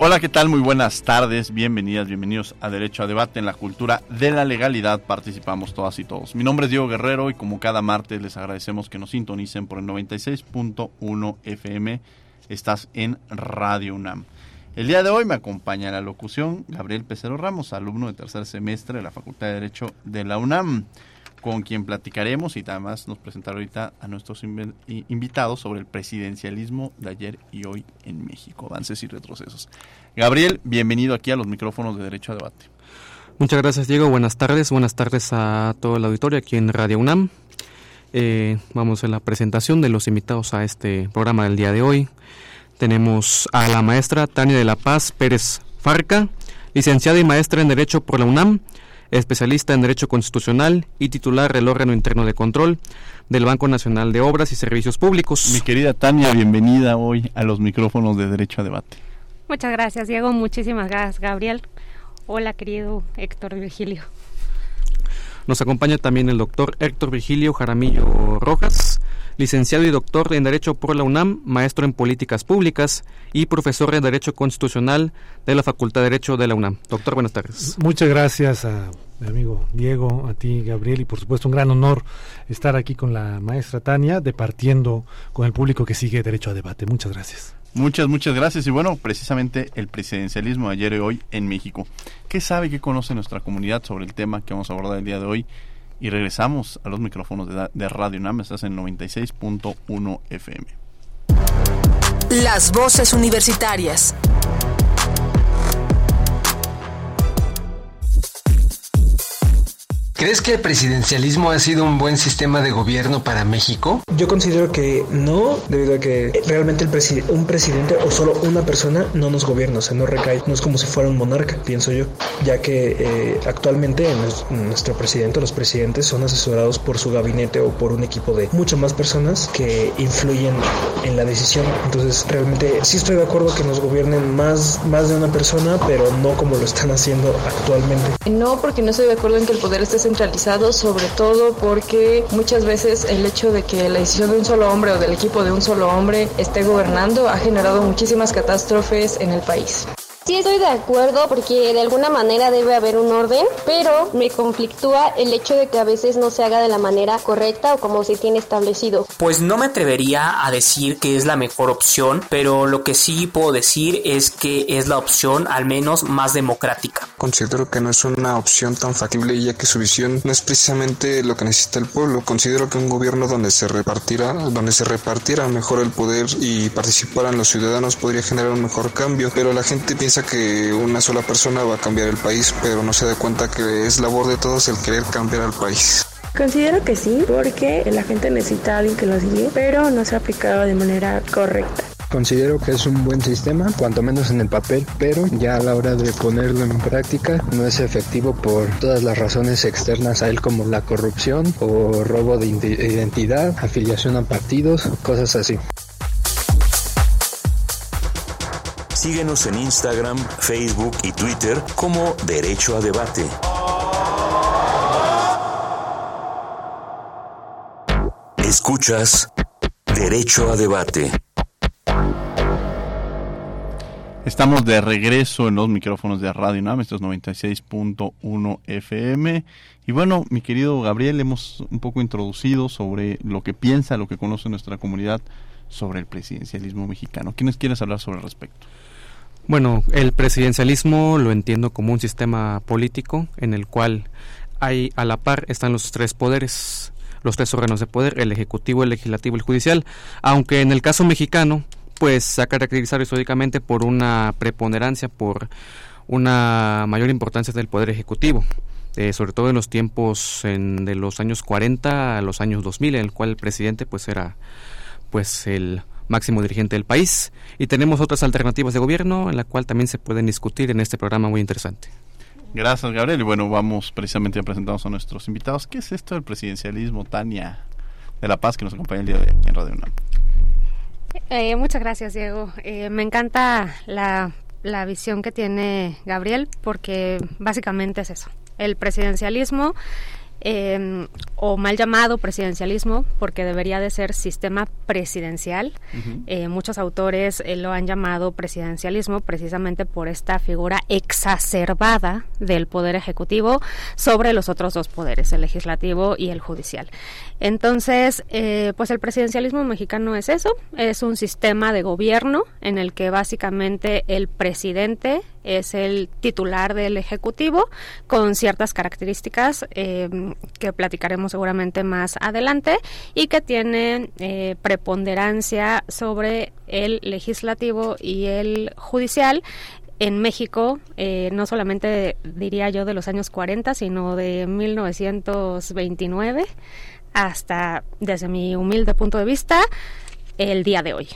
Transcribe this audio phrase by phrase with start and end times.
[0.00, 0.48] Hola, ¿qué tal?
[0.48, 5.02] Muy buenas tardes, bienvenidas, bienvenidos a Derecho a Debate en la cultura de la legalidad.
[5.02, 6.36] Participamos todas y todos.
[6.36, 9.80] Mi nombre es Diego Guerrero y como cada martes les agradecemos que nos sintonicen por
[9.80, 12.00] el 96.1 FM.
[12.48, 14.24] Estás en Radio UNAM.
[14.76, 18.98] El día de hoy me acompaña la locución Gabriel Pecero Ramos, alumno de tercer semestre
[18.98, 20.84] de la Facultad de Derecho de la UNAM
[21.50, 27.08] con quien platicaremos y además nos presentará ahorita a nuestros invitados sobre el presidencialismo de
[27.08, 29.70] ayer y hoy en México, avances y retrocesos.
[30.14, 32.66] Gabriel, bienvenido aquí a los micrófonos de Derecho a Debate.
[33.38, 34.10] Muchas gracias, Diego.
[34.10, 34.70] Buenas tardes.
[34.70, 37.30] Buenas tardes a todo el auditorio aquí en Radio UNAM.
[38.12, 42.08] Eh, vamos a la presentación de los invitados a este programa del día de hoy.
[42.76, 46.28] Tenemos a la maestra Tania de la Paz Pérez Farca,
[46.74, 48.60] licenciada y maestra en Derecho por la UNAM,
[49.10, 52.78] especialista en Derecho Constitucional y titular del órgano interno de control
[53.28, 55.50] del Banco Nacional de Obras y Servicios Públicos.
[55.52, 58.96] Mi querida Tania, bienvenida hoy a los micrófonos de Derecho a Debate.
[59.48, 60.32] Muchas gracias, Diego.
[60.32, 61.62] Muchísimas gracias, Gabriel.
[62.26, 64.02] Hola, querido Héctor Virgilio.
[65.48, 69.00] Nos acompaña también el doctor Héctor Virgilio Jaramillo Rojas,
[69.38, 73.02] licenciado y doctor en Derecho por la UNAM, maestro en Políticas Públicas
[73.32, 75.14] y profesor en Derecho Constitucional
[75.46, 76.76] de la Facultad de Derecho de la UNAM.
[76.90, 77.76] Doctor, buenas tardes.
[77.78, 78.90] Muchas gracias a
[79.20, 82.04] mi amigo Diego, a ti Gabriel y por supuesto un gran honor
[82.50, 86.84] estar aquí con la maestra Tania, departiendo con el público que sigue Derecho a Debate.
[86.84, 87.54] Muchas gracias.
[87.78, 88.66] Muchas, muchas gracias.
[88.66, 91.86] Y bueno, precisamente el presidencialismo ayer y hoy en México.
[92.28, 95.20] ¿Qué sabe, qué conoce nuestra comunidad sobre el tema que vamos a abordar el día
[95.20, 95.46] de hoy?
[96.00, 100.66] Y regresamos a los micrófonos de, de Radio UNAM, estás en 96.1 FM.
[102.42, 104.14] Las voces universitarias.
[110.18, 114.02] ¿Crees que el presidencialismo ha sido un buen sistema de gobierno para México?
[114.16, 119.06] Yo considero que no, debido a que realmente el un presidente o solo una persona
[119.14, 121.92] no nos gobierna, o sea, no recae, no es como si fuera un monarca, pienso
[121.92, 122.06] yo,
[122.44, 124.08] ya que eh, actualmente
[124.50, 128.48] nuestro presidente o los presidentes son asesorados por su gabinete o por un equipo de
[128.50, 130.54] muchas más personas que influyen
[131.04, 131.64] en la decisión.
[131.84, 136.10] Entonces, realmente sí estoy de acuerdo que nos gobiernen más, más de una persona, pero
[136.24, 138.10] no como lo están haciendo actualmente.
[138.28, 142.24] No, porque no estoy de acuerdo en que el poder esté centralizado, sobre todo porque
[142.30, 145.44] muchas veces el hecho de que la decisión de un solo hombre o del equipo
[145.44, 149.86] de un solo hombre esté gobernando ha generado muchísimas catástrofes en el país.
[150.28, 155.08] Sí estoy de acuerdo porque de alguna manera debe haber un orden, pero me conflictúa
[155.16, 158.04] el hecho de que a veces no se haga de la manera correcta o como
[158.04, 159.06] se tiene establecido.
[159.16, 163.26] Pues no me atrevería a decir que es la mejor opción, pero lo que sí
[163.26, 167.08] puedo decir es que es la opción al menos más democrática.
[167.16, 171.22] Considero que no es una opción tan factible ya que su visión no es precisamente
[171.22, 172.20] lo que necesita el pueblo.
[172.22, 177.38] Considero que un gobierno donde se repartiera, donde se repartiera mejor el poder y participaran
[177.38, 181.62] los ciudadanos podría generar un mejor cambio, pero la gente piensa que una sola persona
[181.64, 184.68] va a cambiar el país, pero no se da cuenta que es labor de todos
[184.68, 186.04] el querer cambiar al país.
[186.36, 190.14] Considero que sí, porque la gente necesita a alguien que lo guíe, pero no se
[190.14, 191.84] ha aplicado de manera correcta.
[192.10, 195.74] Considero que es un buen sistema, cuanto menos en el papel, pero ya a la
[195.74, 200.40] hora de ponerlo en práctica no es efectivo por todas las razones externas a él
[200.40, 205.58] como la corrupción o robo de identidad, afiliación a partidos, cosas así.
[209.08, 213.24] Síguenos en Instagram, Facebook y Twitter como Derecho a Debate.
[218.36, 219.32] Escuchas
[219.94, 221.10] Derecho a Debate.
[224.26, 229.44] Estamos de regreso en los micrófonos de Radio UNAM, esto es 96.1 FM.
[229.86, 234.18] Y bueno, mi querido Gabriel, hemos un poco introducido sobre lo que piensa, lo que
[234.18, 235.22] conoce nuestra comunidad
[235.68, 237.32] sobre el presidencialismo mexicano.
[237.34, 238.66] ¿Quiénes quieres hablar sobre el respecto?
[239.48, 244.04] Bueno, el presidencialismo lo entiendo como un sistema político en el cual
[244.60, 246.92] hay a la par están los tres poderes,
[247.22, 249.86] los tres órganos de poder, el ejecutivo, el legislativo y el judicial,
[250.20, 251.64] aunque en el caso mexicano
[251.98, 255.48] pues se ha caracterizado históricamente por una preponderancia, por
[256.08, 258.44] una mayor importancia del poder ejecutivo.
[258.96, 263.00] Eh, sobre todo en los tiempos de los años 40 a los años 2000, en
[263.00, 264.36] el cual el presidente pues era
[265.10, 269.66] pues el máximo dirigente del país y tenemos otras alternativas de gobierno en la cual
[269.66, 271.88] también se pueden discutir en este programa muy interesante.
[272.54, 273.20] Gracias, Gabriel.
[273.20, 275.66] Y bueno, vamos precisamente a presentarnos a nuestros invitados.
[275.66, 277.60] ¿Qué es esto del presidencialismo, Tania
[278.20, 279.92] de La Paz, que nos acompaña el día de hoy aquí en Radio UNAM?
[281.30, 282.52] Eh, muchas gracias, Diego.
[282.64, 284.32] Eh, me encanta la,
[284.62, 288.30] la visión que tiene Gabriel porque básicamente es eso.
[288.56, 289.74] El presidencialismo
[290.40, 291.08] eh,
[291.40, 295.72] o mal llamado presidencialismo, porque debería de ser sistema presidencial.
[296.26, 302.96] eh, muchos autores eh, lo han llamado presidencialismo precisamente por esta figura exacerbada del poder
[302.96, 303.60] ejecutivo
[303.94, 306.90] sobre los otros dos poderes, el legislativo y el judicial.
[307.40, 312.92] Entonces, eh, pues el presidencialismo mexicano es eso, es un sistema de gobierno en el
[312.92, 317.68] que básicamente el presidente es el titular del Ejecutivo
[318.06, 320.08] con ciertas características eh,
[320.58, 322.76] que platicaremos seguramente más adelante
[323.14, 329.42] y que tiene eh, preponderancia sobre el legislativo y el judicial
[330.00, 336.44] en México, eh, no solamente diría yo de los años 40, sino de 1929
[337.14, 339.60] hasta, desde mi humilde punto de vista,
[340.36, 341.08] el día de hoy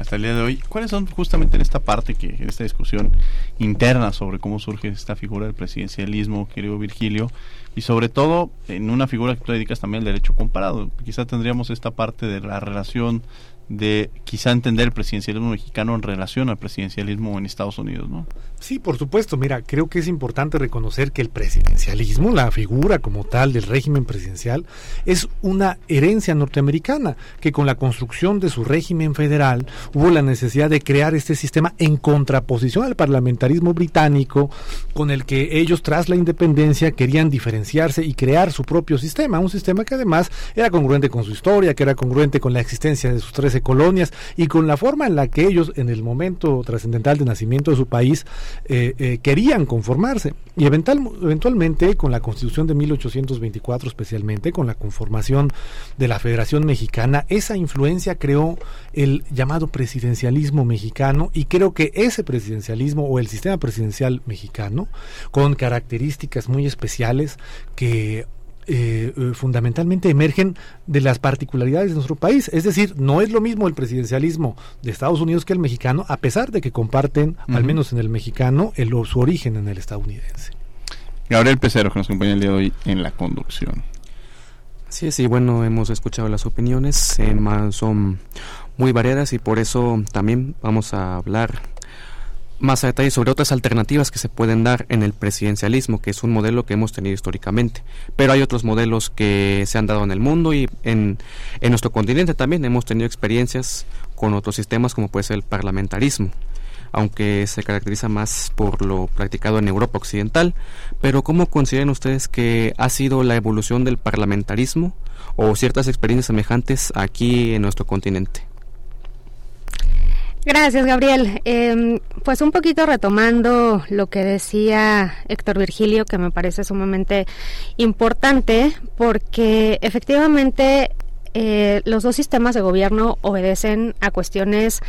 [0.00, 0.56] hasta el día de hoy.
[0.68, 3.12] ¿Cuáles son justamente en esta parte, que en esta discusión
[3.58, 7.30] interna sobre cómo surge esta figura del presidencialismo, querido Virgilio,
[7.76, 10.90] y sobre todo en una figura que tú dedicas también al derecho comparado?
[11.04, 13.22] Quizá tendríamos esta parte de la relación
[13.70, 18.26] de quizá entender el presidencialismo mexicano en relación al presidencialismo en Estados Unidos, ¿no?
[18.58, 19.36] Sí, por supuesto.
[19.36, 24.04] Mira, creo que es importante reconocer que el presidencialismo, la figura como tal del régimen
[24.04, 24.66] presidencial,
[25.06, 30.68] es una herencia norteamericana, que con la construcción de su régimen federal hubo la necesidad
[30.68, 34.50] de crear este sistema en contraposición al parlamentarismo británico,
[34.92, 39.48] con el que ellos tras la independencia querían diferenciarse y crear su propio sistema, un
[39.48, 43.20] sistema que además era congruente con su historia, que era congruente con la existencia de
[43.20, 47.18] sus 13 colonias y con la forma en la que ellos en el momento trascendental
[47.18, 48.26] de nacimiento de su país
[48.66, 50.34] eh, eh, querían conformarse.
[50.56, 55.50] Y eventual, eventualmente, con la constitución de 1824 especialmente, con la conformación
[55.96, 58.58] de la Federación Mexicana, esa influencia creó
[58.92, 64.88] el llamado presidencialismo mexicano y creo que ese presidencialismo o el sistema presidencial mexicano,
[65.30, 67.38] con características muy especiales
[67.76, 68.26] que
[68.72, 70.56] eh, eh, fundamentalmente emergen
[70.86, 72.48] de las particularidades de nuestro país.
[72.52, 76.18] Es decir, no es lo mismo el presidencialismo de Estados Unidos que el mexicano, a
[76.18, 80.52] pesar de que comparten, al menos en el mexicano, el, su origen en el estadounidense.
[81.28, 83.82] Gabriel Pecero, que nos acompaña el día de hoy en la conducción.
[84.88, 87.36] Sí, sí, bueno, hemos escuchado las opiniones, eh,
[87.70, 88.20] son
[88.76, 91.60] muy variadas y por eso también vamos a hablar
[92.60, 96.22] más a detalle sobre otras alternativas que se pueden dar en el presidencialismo, que es
[96.22, 97.82] un modelo que hemos tenido históricamente.
[98.16, 101.18] Pero hay otros modelos que se han dado en el mundo y en,
[101.60, 106.30] en nuestro continente también hemos tenido experiencias con otros sistemas como puede ser el parlamentarismo
[106.92, 110.54] aunque se caracteriza más por lo practicado en Europa Occidental.
[111.00, 114.96] Pero ¿cómo consideran ustedes que ha sido la evolución del parlamentarismo
[115.36, 118.49] o ciertas experiencias semejantes aquí en nuestro continente?
[120.44, 121.40] Gracias, Gabriel.
[121.44, 127.26] Eh, pues un poquito retomando lo que decía Héctor Virgilio, que me parece sumamente
[127.76, 130.92] importante, porque efectivamente
[131.34, 134.80] eh, los dos sistemas de gobierno obedecen a cuestiones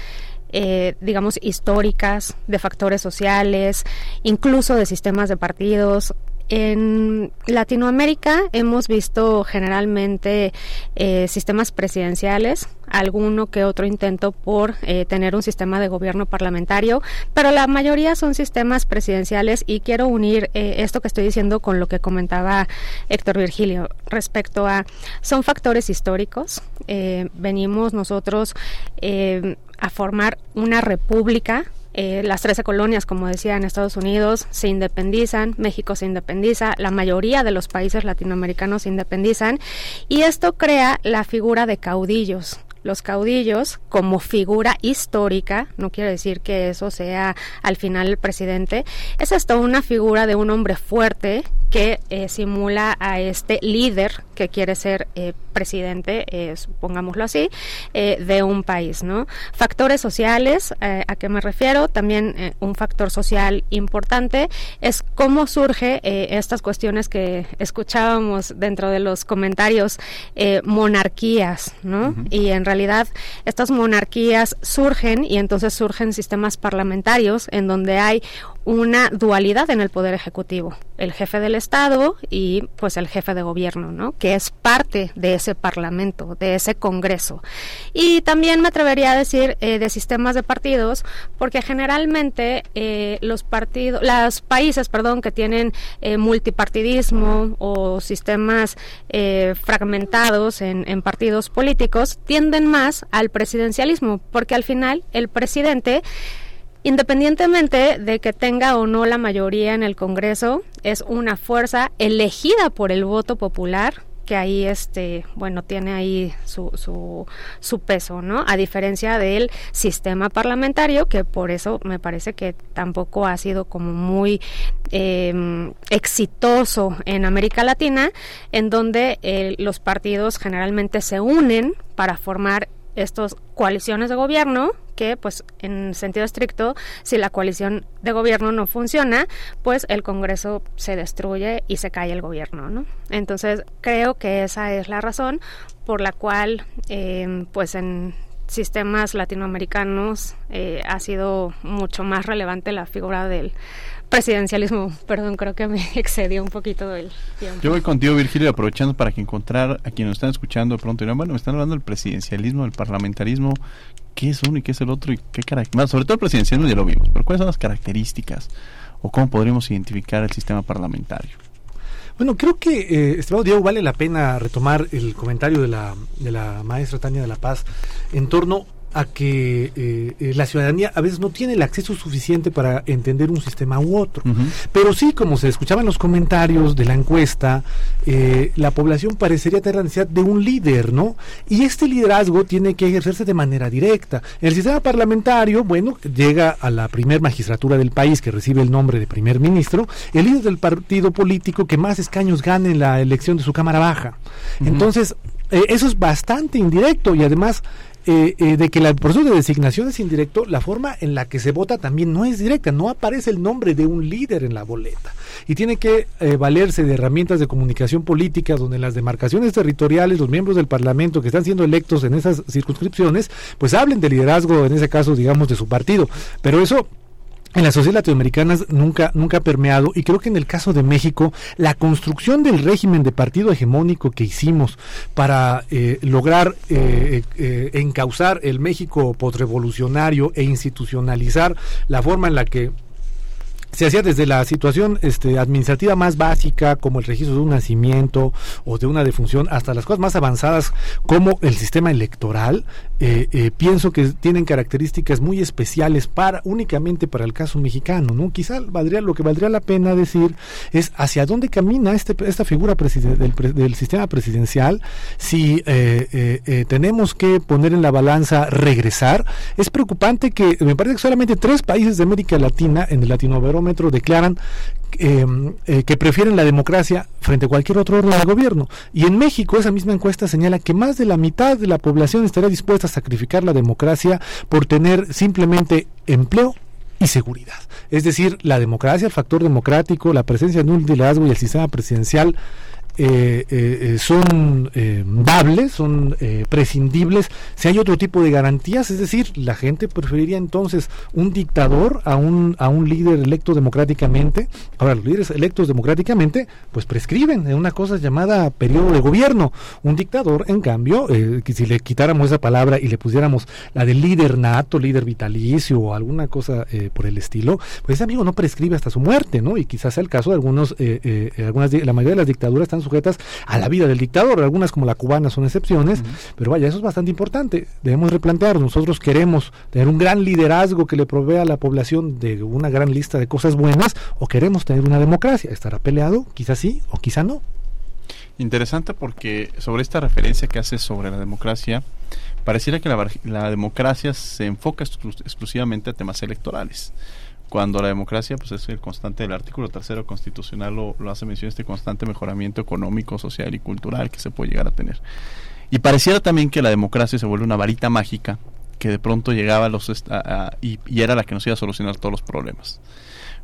[0.54, 3.86] eh, digamos, históricas, de factores sociales,
[4.24, 6.14] incluso de sistemas de partidos.
[6.52, 10.52] En Latinoamérica hemos visto generalmente
[10.98, 17.02] eh, sistemas presidenciales, alguno que otro intento por eh, tener un sistema de gobierno parlamentario,
[17.34, 21.80] pero la mayoría son sistemas presidenciales y quiero unir eh, esto que estoy diciendo con
[21.80, 22.68] lo que comentaba
[23.08, 24.86] Héctor Virgilio respecto a
[25.22, 26.62] son factores históricos.
[26.90, 28.56] Eh, venimos nosotros
[28.98, 34.68] eh, a formar una república eh, las 13 colonias, como decía, en Estados Unidos se
[34.68, 39.60] independizan, México se independiza, la mayoría de los países latinoamericanos se independizan
[40.08, 42.60] y esto crea la figura de caudillos.
[42.84, 48.86] Los caudillos, como figura histórica, no quiere decir que eso sea al final el presidente,
[49.20, 54.50] es esto una figura de un hombre fuerte que eh, simula a este líder que
[54.50, 57.50] quiere ser eh, presidente, eh, pongámoslo así,
[57.94, 59.28] de un país, ¿no?
[59.54, 61.88] Factores sociales, ¿a qué me refiero?
[61.88, 64.50] También un factor social importante
[64.80, 70.00] es cómo surge estas cuestiones que escuchábamos dentro de los comentarios,
[70.64, 72.16] monarquías, ¿no?
[72.30, 73.08] Y en realidad
[73.46, 78.24] estas monarquías surgen y entonces surgen sistemas parlamentarios en donde hay
[78.64, 83.42] una dualidad en el poder ejecutivo, el jefe del Estado y pues el jefe de
[83.42, 84.14] gobierno, ¿no?
[84.18, 87.42] Que es parte de ese parlamento, de ese Congreso.
[87.94, 91.04] Y también me atrevería a decir eh, de sistemas de partidos,
[91.38, 98.78] porque generalmente eh, los partidos, los países, perdón, que tienen eh, multipartidismo o sistemas
[99.62, 106.02] fragmentados en, en partidos políticos tienden más al presidencialismo, porque al final el presidente
[106.84, 112.72] Independientemente de que tenga o no la mayoría en el Congreso, es una fuerza elegida
[112.72, 117.26] por el voto popular que ahí este bueno tiene ahí su, su,
[117.60, 123.26] su, peso no a diferencia del sistema parlamentario que por eso me parece que tampoco
[123.26, 124.40] ha sido como muy
[124.92, 128.12] em, exitoso en América Latina
[128.52, 134.72] en donde eh, los partidos generalmente se unen para formar estas coaliciones de gobierno
[135.02, 139.26] que pues en sentido estricto si la coalición de gobierno no funciona
[139.64, 142.86] pues el Congreso se destruye y se cae el gobierno ¿no?
[143.10, 145.42] entonces creo que esa es la razón
[145.88, 148.14] por la cual eh, pues en
[148.46, 153.54] sistemas latinoamericanos eh, ha sido mucho más relevante la figura del
[154.12, 154.92] presidencialismo.
[155.08, 157.60] Perdón, creo que me excedió un poquito del tiempo.
[157.64, 161.04] Yo voy contigo, Virgilio, aprovechando para que encontrar a quienes nos están escuchando de pronto.
[161.16, 163.56] Bueno, me están hablando del presidencialismo, del parlamentarismo.
[164.14, 165.14] ¿Qué es uno y qué es el otro?
[165.14, 165.90] y qué características?
[165.90, 168.50] Sobre todo el presidencialismo ya lo vimos, pero ¿cuáles son las características
[169.02, 171.32] o cómo podríamos identificar el sistema parlamentario?
[172.18, 176.32] Bueno, creo que, eh, estimado Diego, vale la pena retomar el comentario de la, de
[176.32, 177.66] la maestra Tania de la Paz
[178.12, 182.52] en torno a que eh, eh, la ciudadanía a veces no tiene el acceso suficiente
[182.52, 184.24] para entender un sistema u otro.
[184.72, 187.64] Pero sí, como se escuchaba en los comentarios de la encuesta,
[188.06, 191.16] eh, la población parecería tener la necesidad de un líder, ¿no?
[191.48, 194.22] Y este liderazgo tiene que ejercerse de manera directa.
[194.42, 199.00] El sistema parlamentario, bueno, llega a la primer magistratura del país que recibe el nombre
[199.00, 203.38] de primer ministro, el líder del partido político que más escaños gane en la elección
[203.38, 204.18] de su Cámara Baja.
[204.60, 205.16] Entonces,
[205.52, 207.62] eso es bastante indirecto y además
[208.06, 211.40] eh, eh, de que el proceso de designación es indirecto, la forma en la que
[211.40, 214.64] se vota también no es directa, no aparece el nombre de un líder en la
[214.64, 215.14] boleta.
[215.48, 220.30] Y tiene que eh, valerse de herramientas de comunicación política donde las demarcaciones territoriales, los
[220.30, 224.74] miembros del Parlamento que están siendo electos en esas circunscripciones, pues hablen de liderazgo, en
[224.74, 226.10] ese caso, digamos, de su partido.
[226.42, 226.88] Pero eso
[227.54, 230.84] en las sociedades latinoamericanas nunca, nunca ha permeado y creo que en el caso de
[230.84, 234.78] México la construcción del régimen de partido hegemónico que hicimos
[235.14, 241.56] para eh, lograr eh, eh, encauzar el México postrevolucionario e institucionalizar
[241.88, 242.72] la forma en la que
[243.72, 248.34] se hacía desde la situación este, administrativa más básica, como el registro de un nacimiento
[248.66, 250.74] o de una defunción, hasta las cosas más avanzadas,
[251.06, 252.66] como el sistema electoral,
[253.00, 258.32] eh, eh, pienso que tienen características muy especiales para únicamente para el caso mexicano, ¿no?
[258.32, 260.36] Quizá valdría lo que valdría la pena decir
[260.72, 264.82] es hacia dónde camina este, esta figura del, del, sistema presidencial,
[265.18, 269.26] si eh, tenemos que poner en la balanza regresar.
[269.58, 273.61] Es preocupante que me parece que solamente tres países de América Latina en el latinoamericano
[273.92, 274.38] declaran
[275.00, 278.68] em, eh, que prefieren la democracia frente a cualquier otro orden de gobierno.
[278.94, 282.26] Y en México esa misma encuesta señala que más de la mitad de la población
[282.26, 286.56] estaría dispuesta a sacrificar la democracia por tener simplemente empleo
[287.00, 287.60] y seguridad.
[287.90, 291.68] Es decir, la democracia, el factor democrático, la presencia de un liderazgo y el sistema
[291.68, 292.36] presidencial
[292.98, 294.70] eh, eh, eh, son
[295.24, 296.16] dables, son
[296.50, 302.02] prescindibles, si hay otro tipo de garantías, es decir, la gente preferiría entonces un dictador
[302.06, 304.48] a un, a un líder electo democráticamente.
[304.78, 309.52] Ahora, los líderes electos democráticamente, pues prescriben en una cosa llamada periodo de gobierno.
[309.84, 313.94] Un dictador, en cambio, que si le quitáramos esa palabra y le pusiéramos la de
[313.94, 318.76] líder nato, líder vitalicio o alguna cosa por el estilo, pues ese amigo no prescribe
[318.76, 319.58] hasta su muerte, ¿no?
[319.58, 320.76] Y quizás sea el caso de algunos,
[321.38, 324.42] algunas, la mayoría de las dictaduras están sujetas a la vida del dictador.
[324.42, 326.04] Algunas como la cubana son excepciones,
[326.36, 327.68] pero vaya, eso es bastante importante.
[327.84, 332.44] Debemos replantear, nosotros queremos tener un gran liderazgo que le provea a la población de
[332.44, 335.52] una gran lista de cosas buenas o queremos tener una democracia.
[335.52, 336.26] ¿Estará peleado?
[336.34, 337.42] Quizás sí o quizá no.
[338.38, 341.84] Interesante porque sobre esta referencia que hace sobre la democracia,
[342.44, 342.90] pareciera que
[343.24, 346.94] la, democracia se enfoca exclusivamente a temas electorales
[347.52, 351.66] cuando la democracia pues es el constante del artículo tercero constitucional lo, hace mención este
[351.66, 355.02] constante mejoramiento económico, social y cultural que se puede llegar a tener.
[355.70, 358.40] Y pareciera también que la democracia se vuelve una varita mágica
[358.80, 359.92] que de pronto llegaba a los
[360.62, 362.80] y, era la que nos iba a solucionar todos los problemas.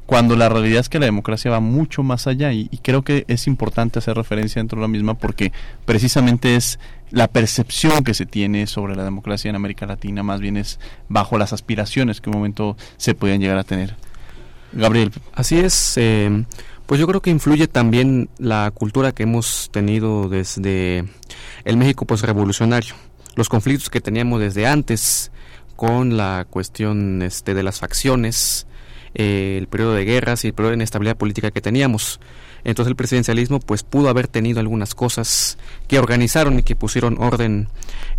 [0.07, 3.25] Cuando la realidad es que la democracia va mucho más allá y, y creo que
[3.27, 5.51] es importante hacer referencia dentro de la misma porque
[5.85, 6.79] precisamente es
[7.11, 11.37] la percepción que se tiene sobre la democracia en América Latina más bien es bajo
[11.37, 13.95] las aspiraciones que un momento se podían llegar a tener.
[14.73, 15.11] Gabriel.
[15.33, 15.93] Así es.
[15.97, 16.45] Eh,
[16.85, 21.05] pues yo creo que influye también la cultura que hemos tenido desde
[21.65, 22.95] el México postrevolucionario.
[23.35, 25.31] Los conflictos que teníamos desde antes
[25.75, 28.67] con la cuestión este, de las facciones,
[29.19, 32.19] eh, el periodo de guerras y el periodo de inestabilidad política que teníamos.
[32.63, 35.57] Entonces el presidencialismo pues pudo haber tenido algunas cosas
[35.87, 37.67] que organizaron y que pusieron orden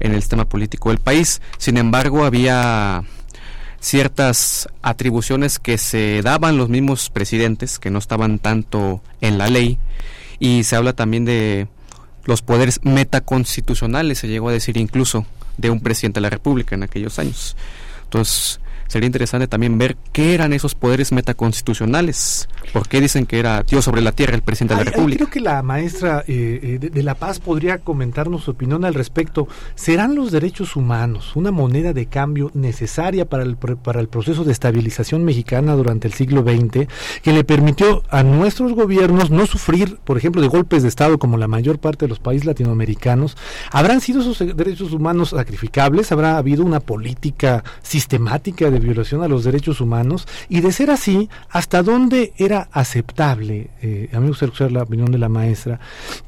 [0.00, 1.40] en el sistema político del país.
[1.57, 3.05] Sin embargo, había
[3.78, 9.78] ciertas atribuciones que se daban los mismos presidentes, que no estaban tanto en la ley,
[10.40, 11.69] y se habla también de
[12.25, 15.26] los poderes metaconstitucionales, se llegó a decir incluso,
[15.59, 17.57] de un presidente de la República en aquellos años.
[18.02, 22.49] Entonces, sería interesante también ver qué eran esos poderes metaconstitucionales.
[22.73, 25.18] ¿Por qué dicen que era Dios sobre la tierra el presidente de la República?
[25.18, 29.49] creo que la maestra eh, eh, de, La Paz podría comentarnos su opinión al respecto.
[29.75, 34.52] ¿Serán los derechos humanos una moneda de cambio necesaria para el, para el proceso de
[34.52, 36.88] estabilización mexicana durante el siglo XX
[37.23, 41.37] que le permitió a nuestros gobiernos no sufrir, por ejemplo, de golpes de Estado como
[41.37, 43.37] la mayor parte de los países latinoamericanos?
[43.71, 46.12] ¿Habrán sido esos derechos humanos sacrificables?
[46.12, 51.28] ¿Habrá habido una política sistemática de violación a los derechos humanos y de ser así,
[51.50, 55.80] hasta dónde era aceptable, eh, a mí me gustaría escuchar la opinión de la maestra,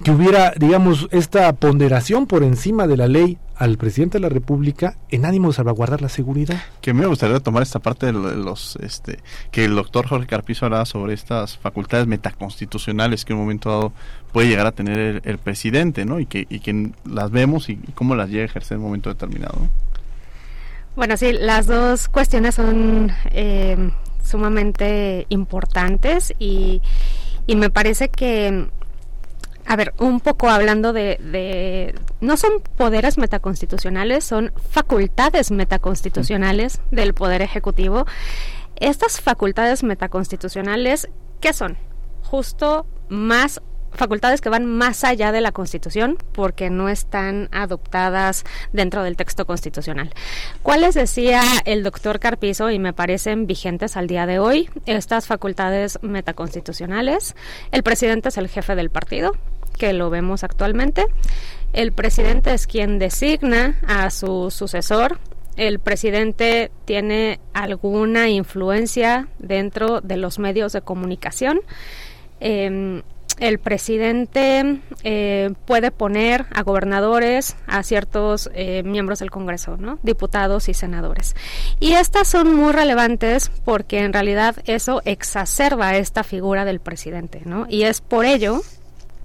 [0.03, 4.97] que hubiera, digamos, esta ponderación por encima de la ley al presidente de la República
[5.11, 6.63] en ánimo de salvaguardar la seguridad.
[6.81, 9.19] Que me gustaría tomar esta parte de los, este,
[9.51, 13.93] que el doctor Jorge Carpizo hablaba sobre estas facultades metaconstitucionales que en un momento dado
[14.33, 16.21] puede llegar a tener el, presidente, ¿no?
[16.21, 19.11] Y que, y que las vemos y, cómo las llega a ejercer en un momento
[19.11, 19.69] determinado.
[21.01, 23.91] Bueno, sí, las dos cuestiones son eh,
[24.23, 26.83] sumamente importantes y,
[27.49, 28.69] me parece que,
[29.65, 37.15] a ver, un poco hablando de, de, no son poderes metaconstitucionales, son facultades metaconstitucionales del
[37.15, 38.05] Poder Ejecutivo.
[38.77, 41.09] Estas facultades metaconstitucionales,
[41.41, 41.79] ¿qué son?
[42.25, 49.03] Justo más facultades que van más allá de la Constitución porque no están adoptadas dentro
[49.03, 50.13] del texto constitucional.
[50.63, 54.69] ¿Cuáles decía el doctor Carpizo y me parecen vigentes al día de hoy?
[54.87, 57.35] Estas facultades metaconstitucionales.
[57.73, 59.33] El presidente es el jefe del partido,
[59.79, 61.07] que lo vemos actualmente.
[61.73, 65.19] El presidente es quien designa a su sucesor.
[65.57, 71.61] El presidente tiene alguna influencia dentro de los medios de comunicación.
[72.41, 73.03] Eh,
[73.41, 79.99] el presidente eh, puede poner a gobernadores, a ciertos eh, miembros del Congreso, ¿no?
[80.03, 81.35] diputados y senadores.
[81.81, 87.67] Y estas son muy relevantes porque en realidad eso exacerba esta figura del presidente, ¿no?
[87.69, 88.63] Y es por ello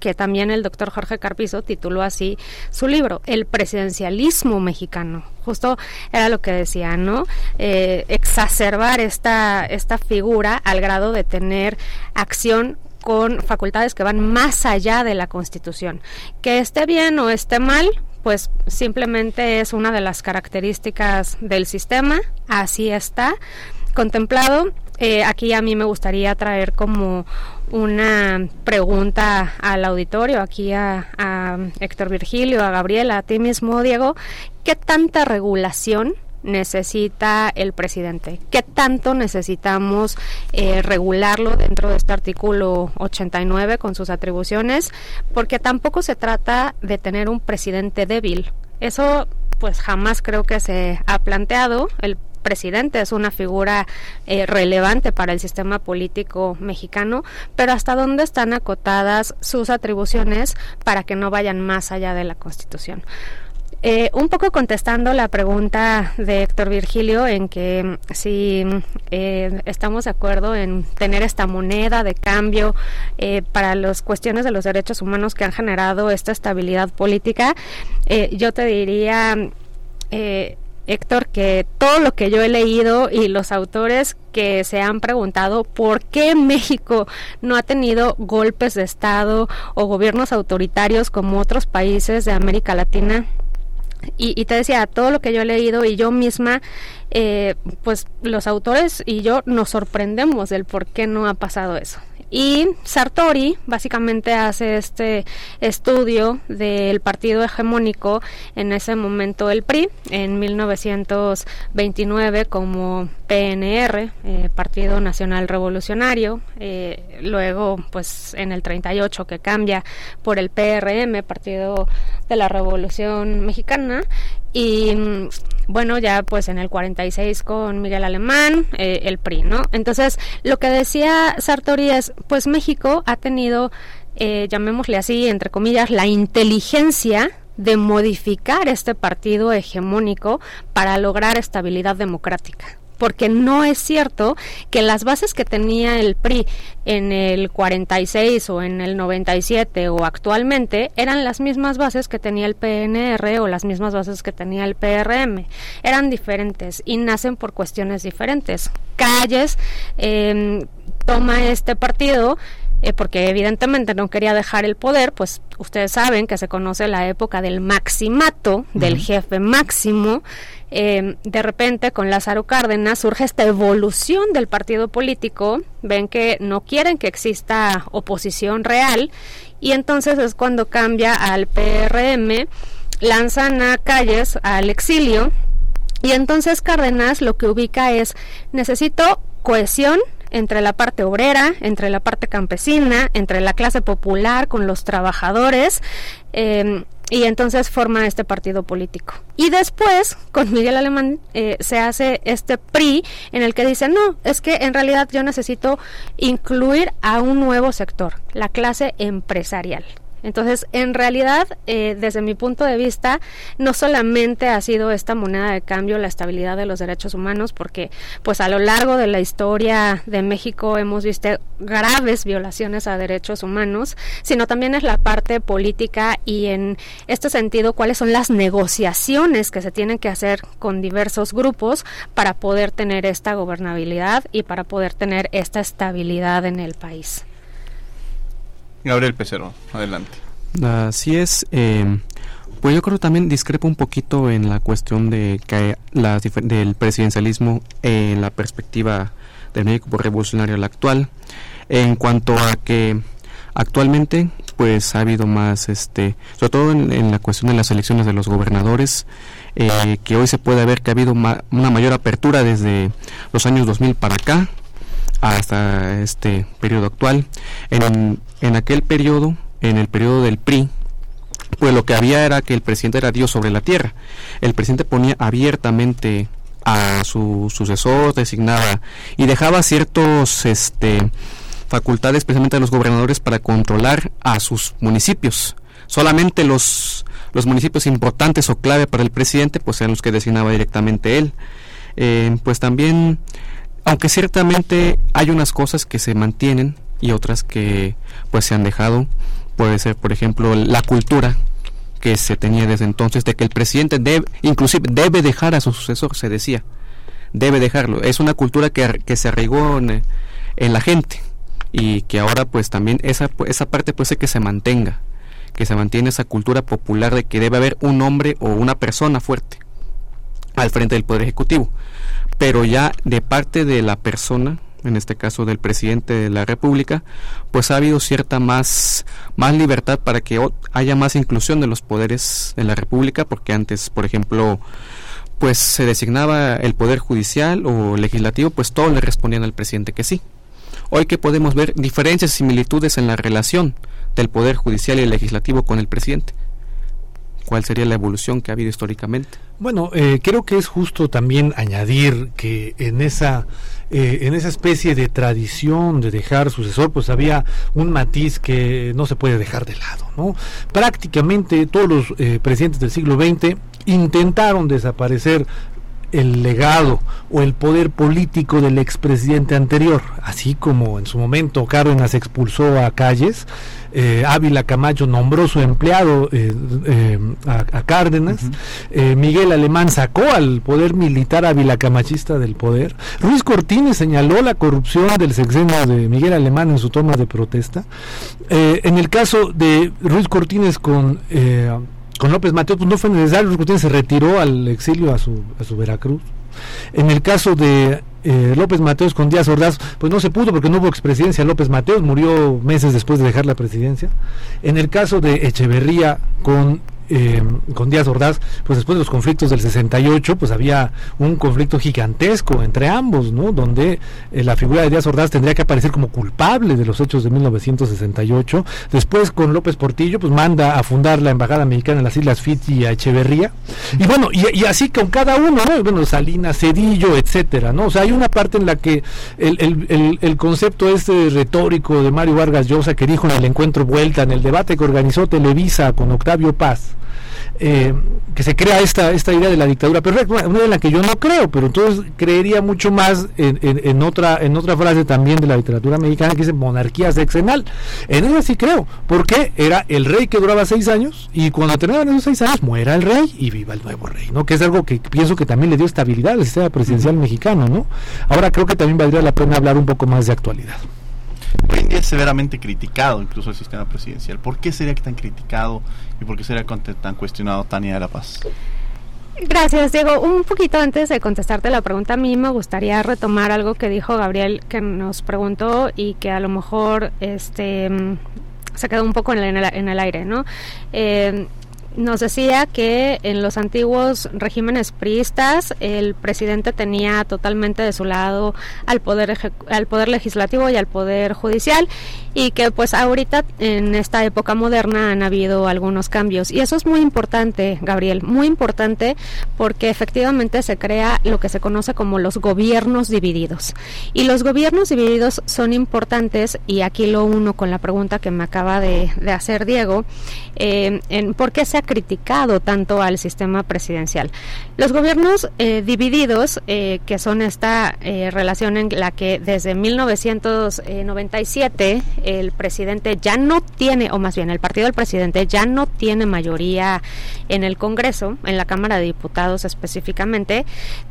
[0.00, 2.38] que también el doctor Jorge Carpizo tituló así
[2.70, 5.24] su libro, El presidencialismo mexicano.
[5.44, 5.78] Justo
[6.12, 7.26] era lo que decía, ¿no?
[7.58, 11.78] Eh, exacerbar esta, esta figura al grado de tener
[12.14, 16.00] acción con facultades que van más allá de la Constitución.
[16.42, 17.88] Que esté bien o esté mal,
[18.24, 23.36] pues simplemente es una de las características del sistema, así está
[23.94, 24.72] contemplado.
[24.98, 27.26] Eh, aquí a mí me gustaría traer como
[27.70, 34.16] una pregunta al auditorio, aquí a, a Héctor Virgilio, a Gabriela, a ti mismo, Diego,
[34.64, 38.40] ¿qué tanta regulación necesita el presidente?
[38.50, 40.16] ¿Qué tanto necesitamos
[40.52, 44.92] eh, regularlo dentro de este artículo 89 con sus atribuciones?
[45.34, 48.52] Porque tampoco se trata de tener un presidente débil.
[48.80, 49.28] Eso
[49.58, 51.88] pues jamás creo que se ha planteado.
[52.00, 53.88] El presidente es una figura
[54.26, 57.24] eh, relevante para el sistema político mexicano,
[57.56, 60.54] pero hasta dónde están acotadas sus atribuciones
[60.84, 63.02] para que no vayan más allá de la Constitución.
[63.88, 68.64] Eh, un poco contestando la pregunta de Héctor Virgilio en que mm, si
[69.12, 72.74] eh, estamos de acuerdo en tener esta moneda de cambio
[73.16, 77.54] eh, para las cuestiones de los derechos humanos que han generado esta estabilidad política,
[78.32, 79.36] yo te diría...
[80.88, 85.64] Héctor, que todo lo que yo he leído y los autores que se han preguntado
[85.64, 87.08] por qué México
[87.42, 93.26] no ha tenido golpes de Estado o gobiernos autoritarios como otros países de América Latina,
[94.16, 96.62] Y, te decía, todo lo que yo he leído y yo misma,
[97.10, 102.00] eh, pues los autores y yo nos sorprendemos del por qué no ha pasado eso.
[102.38, 105.24] Y Sartori básicamente hace este
[105.62, 108.20] estudio del partido hegemónico,
[108.54, 117.78] en ese momento el PRI, en 1929 como PNR, eh, Partido Nacional Revolucionario, eh, luego
[117.90, 119.82] pues en el 38 que cambia
[120.22, 121.88] por el PRM, Partido
[122.28, 124.02] de la Revolución Mexicana,
[124.52, 125.30] y mm,
[125.66, 129.62] bueno, ya pues en el 46 con Miguel Alemán, eh, el PRI, ¿no?
[129.72, 133.70] Entonces, lo que decía Sartori es, pues México ha tenido,
[134.16, 140.40] eh, llamémosle así, entre comillas, la inteligencia de modificar este partido hegemónico
[140.72, 144.36] para lograr estabilidad democrática porque no es cierto
[144.70, 146.46] que las bases que tenía el PRI
[146.84, 152.46] en el 46 o en el 97 o actualmente eran las mismas bases que tenía
[152.46, 155.46] el PNR o las mismas bases que tenía el PRM.
[155.82, 158.70] Eran diferentes y nacen por cuestiones diferentes.
[158.96, 159.58] Calles
[159.98, 160.66] em,
[161.04, 162.38] toma este partido
[162.82, 167.08] eh, porque evidentemente no quería dejar el poder, pues ustedes saben que se conoce la
[167.08, 170.22] época del maximato, del jefe máximo,
[170.70, 176.62] eh, de repente con Lázaro Cárdenas surge esta evolución del partido político, ven que no
[176.62, 179.10] quieren que exista oposición real.
[179.60, 182.48] Y entonces es cuando cambia al PRM,
[183.00, 185.32] lanzan a Calles al exilio.
[186.02, 188.14] Y entonces Cárdenas lo que ubica es
[188.52, 189.98] necesito cohesión
[190.36, 195.82] entre la parte obrera, entre la parte campesina, entre la clase popular con los trabajadores.
[196.32, 199.14] Eh, y entonces forma este partido político.
[199.36, 204.16] Y después, con Miguel Alemán, eh, se hace este PRI en el que dice, no,
[204.24, 205.78] es que en realidad yo necesito
[206.16, 209.84] incluir a un nuevo sector, la clase empresarial.
[210.26, 213.20] Entonces, en realidad, eh, desde mi punto de vista,
[213.58, 217.92] no solamente ha sido esta moneda de cambio la estabilidad de los derechos humanos, porque
[218.24, 221.28] pues a lo largo de la historia de México hemos visto
[221.60, 227.74] graves violaciones a derechos humanos, sino también es la parte política y en este sentido,
[227.74, 231.84] cuáles son las negociaciones que se tienen que hacer con diversos grupos
[232.14, 237.24] para poder tener esta gobernabilidad y para poder tener esta estabilidad en el país.
[238.86, 240.12] Gabriel Pecero, adelante.
[240.62, 241.44] Así es.
[241.50, 241.98] Eh,
[242.60, 247.62] pues yo creo también discrepo un poquito en la cuestión de que la, del presidencialismo
[247.82, 249.12] en la perspectiva
[249.54, 251.08] del México revolucionario al actual.
[251.68, 253.00] En cuanto a que
[253.54, 258.12] actualmente pues ha habido más, este, sobre todo en, la cuestión de las elecciones de
[258.12, 259.06] los gobernadores,
[259.56, 262.90] eh, que hoy se puede ver que ha habido una mayor apertura desde
[263.32, 264.48] los años 2000 para acá
[265.20, 267.26] hasta este periodo actual.
[267.70, 270.68] En, en aquel periodo, en el periodo del PRI,
[271.58, 273.94] pues lo que había era que el presidente era Dios sobre la tierra.
[274.40, 276.28] El presidente ponía abiertamente
[276.64, 278.80] a su sucesor, designaba
[279.16, 281.10] y dejaba ciertos este
[281.68, 285.56] facultades especialmente a los gobernadores para controlar a sus municipios.
[285.86, 290.50] Solamente los los municipios importantes o clave para el presidente pues eran los que designaba
[290.50, 291.32] directamente él.
[291.96, 293.18] Eh, pues también
[293.84, 297.96] aunque ciertamente hay unas cosas que se mantienen y otras que
[298.30, 299.06] pues se han dejado.
[299.56, 301.36] Puede ser por ejemplo la cultura
[302.00, 305.72] que se tenía desde entonces de que el presidente debe inclusive debe dejar a su
[305.72, 306.62] sucesor se decía
[307.32, 308.02] debe dejarlo.
[308.02, 310.02] Es una cultura que, que se arraigó en,
[310.56, 311.20] la gente
[311.72, 315.00] y que ahora pues también esa esa parte puede ser que se mantenga
[315.56, 319.20] que se mantiene esa cultura popular de que debe haber un hombre o una persona
[319.20, 319.58] fuerte
[320.54, 321.70] al frente del poder ejecutivo.
[322.38, 327.02] Pero ya de parte de la persona, en este caso del presidente de la República,
[327.50, 330.40] pues ha habido cierta más, más libertad para que
[330.72, 334.60] haya más inclusión de los poderes en la República, porque antes, por ejemplo,
[335.38, 340.04] pues se designaba el poder judicial o legislativo, pues todos le respondían al presidente que
[340.04, 340.20] sí.
[340.90, 343.74] Hoy que podemos ver diferencias y similitudes en la relación
[344.14, 346.32] del poder judicial y legislativo con el presidente
[347.46, 349.38] cuál sería la evolución que ha habido históricamente.
[349.58, 353.46] Bueno, eh, creo que es justo también añadir que en esa
[353.88, 359.06] eh, en esa especie de tradición de dejar sucesor, pues había un matiz que no
[359.06, 360.34] se puede dejar de lado, ¿no?
[360.72, 365.46] Prácticamente todos los eh, presidentes del siglo XX intentaron desaparecer
[366.10, 372.14] el legado o el poder político del expresidente anterior, así como en su momento Cárdenas
[372.14, 373.46] expulsó a Calles,
[373.98, 376.52] eh, Ávila Camacho nombró su empleado eh,
[376.84, 378.40] eh, a, Cárdenas,
[379.16, 385.08] Miguel Alemán sacó al poder militar Ávila Camachista del poder, Ruiz Cortines señaló la corrupción
[385.18, 387.84] del sexenio de Miguel Alemán en su toma de protesta.
[388.50, 391.20] en el caso de Ruiz Cortines con
[392.18, 395.42] con López Mateos pues no fue necesario, Ruiz Cortines se retiró al exilio a su,
[395.58, 396.20] a su Veracruz.
[396.92, 400.68] En el caso de eh, López Mateos con Díaz Ordaz, pues no se pudo porque
[400.68, 401.44] no hubo expresidencia.
[401.44, 404.08] López Mateos murió meses después de dejar la presidencia.
[404.62, 407.42] En el caso de Echeverría con eh,
[407.74, 412.62] con Díaz Ordaz, pues después de los conflictos del 68, pues había un conflicto gigantesco
[412.62, 413.52] entre ambos, ¿no?
[413.52, 413.98] Donde
[414.32, 417.30] eh, la figura de Díaz Ordaz tendría que aparecer como culpable de los hechos de
[417.30, 418.64] 1968.
[418.92, 422.84] Después con López Portillo, pues manda a fundar la Embajada Mexicana en las Islas Fiji
[422.84, 423.52] a Echeverría.
[423.98, 425.82] Y bueno, y, así con cada uno, ¿no?
[425.82, 427.86] Bueno, Salinas, Cedillo, etcétera, ¿no?
[427.86, 429.02] O sea, hay una parte en la que
[429.38, 433.84] el, el, el, concepto este retórico de Mario Vargas Llosa que dijo en el encuentro
[433.84, 436.95] Vuelta, en el debate que organizó Televisa con Octavio Paz,
[437.60, 437.94] eh,
[438.34, 441.00] que se crea esta, esta idea de la dictadura perfecta, una, en la que yo
[441.00, 445.46] no creo, pero entonces creería mucho más en, en, otra, en otra frase también de
[445.46, 447.64] la literatura mexicana que dice monarquía sexenal.
[448.08, 452.08] En ella sí creo, porque era el rey que duraba seis años y cuando terminaban
[452.10, 454.44] esos seis años muera el rey y viva el nuevo rey, ¿no?
[454.44, 457.86] Que es algo que pienso que también le dio estabilidad al sistema presidencial mexicano, ¿no?
[458.28, 460.76] Ahora creo que también valdría la pena hablar un poco más de actualidad.
[461.70, 464.38] Hoy en día es severamente criticado incluso el sistema presidencial.
[464.38, 465.82] ¿Por qué sería tan criticado
[466.20, 468.40] y por qué sería tan cuestionado Tania de la Paz?
[469.40, 470.20] Gracias, Diego.
[470.20, 474.16] Un poquito antes de contestarte la pregunta, a mí me gustaría retomar algo que dijo
[474.16, 477.90] Gabriel, que nos preguntó y que a lo mejor este
[478.74, 480.44] se quedó un poco en el, en el aire, ¿no?
[480.92, 481.46] Eh,
[481.96, 488.54] nos decía que en los antiguos regímenes priistas el presidente tenía totalmente de su lado
[488.86, 491.88] al poder al poder legislativo y al poder judicial
[492.34, 496.50] y que pues ahorita en esta época moderna han habido algunos cambios.
[496.50, 499.16] Y eso es muy importante Gabriel muy importante
[499.56, 503.74] porque efectivamente se crea lo que se conoce como los gobiernos divididos.
[504.12, 508.44] Y los gobiernos divididos son importantes y aquí lo uno con la pregunta que me
[508.44, 510.04] acaba de, hacer Diego
[510.56, 514.30] eh, en por qué se criticado tanto al sistema presidencial.
[514.76, 522.02] Los gobiernos eh, divididos, eh, que son esta eh, relación en la que desde 1997
[522.24, 526.26] el presidente ya no tiene, o más bien el partido del presidente ya no tiene
[526.26, 527.02] mayoría
[527.48, 530.66] en el Congreso, en la Cámara de Diputados específicamente,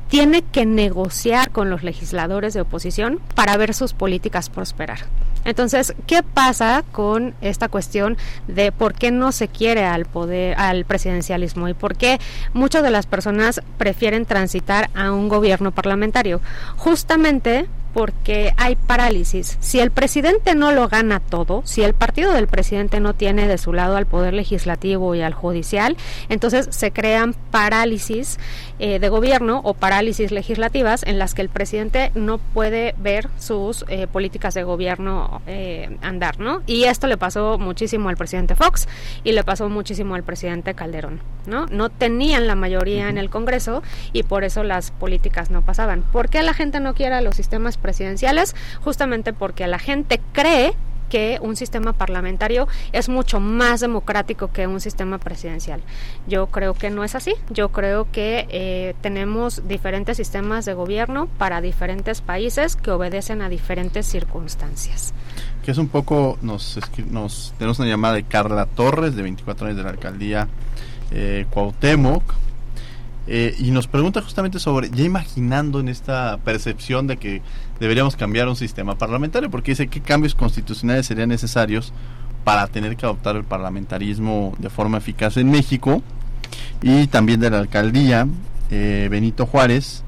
[0.07, 4.99] tiene que negociar con los legisladores de oposición para ver sus políticas prosperar.
[5.45, 10.85] Entonces, ¿qué pasa con esta cuestión de por qué no se quiere al poder, al
[10.85, 12.19] presidencialismo y por qué
[12.53, 16.41] muchas de las personas prefieren transitar a un gobierno parlamentario?
[16.77, 19.57] Justamente porque hay parálisis.
[19.61, 23.57] Si el presidente no lo gana todo, si el partido del presidente no tiene de
[23.57, 25.95] su lado al poder legislativo y al judicial,
[26.27, 28.37] entonces se crean parálisis
[28.79, 33.85] eh, de gobierno o parálisis legislativas en las que el presidente no puede ver sus
[33.87, 36.61] eh, políticas de gobierno eh, andar, ¿no?
[36.67, 38.87] Y esto le pasó muchísimo al presidente Fox
[39.23, 41.65] y le pasó muchísimo al presidente Calderón, ¿no?
[41.67, 43.81] No tenían la mayoría en el Congreso
[44.13, 46.01] y por eso las políticas no pasaban.
[46.03, 50.73] ¿Por qué la gente no quiere los sistemas presidenciales, justamente porque la gente cree
[51.15, 55.81] que un sistema parlamentario es mucho más democrático que un sistema presidencial.
[56.27, 57.35] Yo creo que no es así.
[57.49, 63.47] Yo creo que eh, tenemos diferentes sistemas de gobierno para diferentes países que obedecen a
[63.47, 65.13] diferentes circunstancias.
[65.63, 66.77] Que es un poco, nos,
[67.09, 70.49] nos tenemos una llamada de Carla Torres, de 24 años de la alcaldía
[71.11, 72.23] eh, Cuauhtémoc,
[73.27, 77.41] eh, y nos pregunta justamente sobre, ya imaginando en esta percepción de que
[77.79, 81.91] deberíamos cambiar un sistema parlamentario, porque dice qué cambios constitucionales serían necesarios
[82.43, 86.03] para tener que adoptar el parlamentarismo de forma eficaz en México,
[86.81, 88.27] y también de la alcaldía
[88.69, 90.03] eh, Benito Juárez,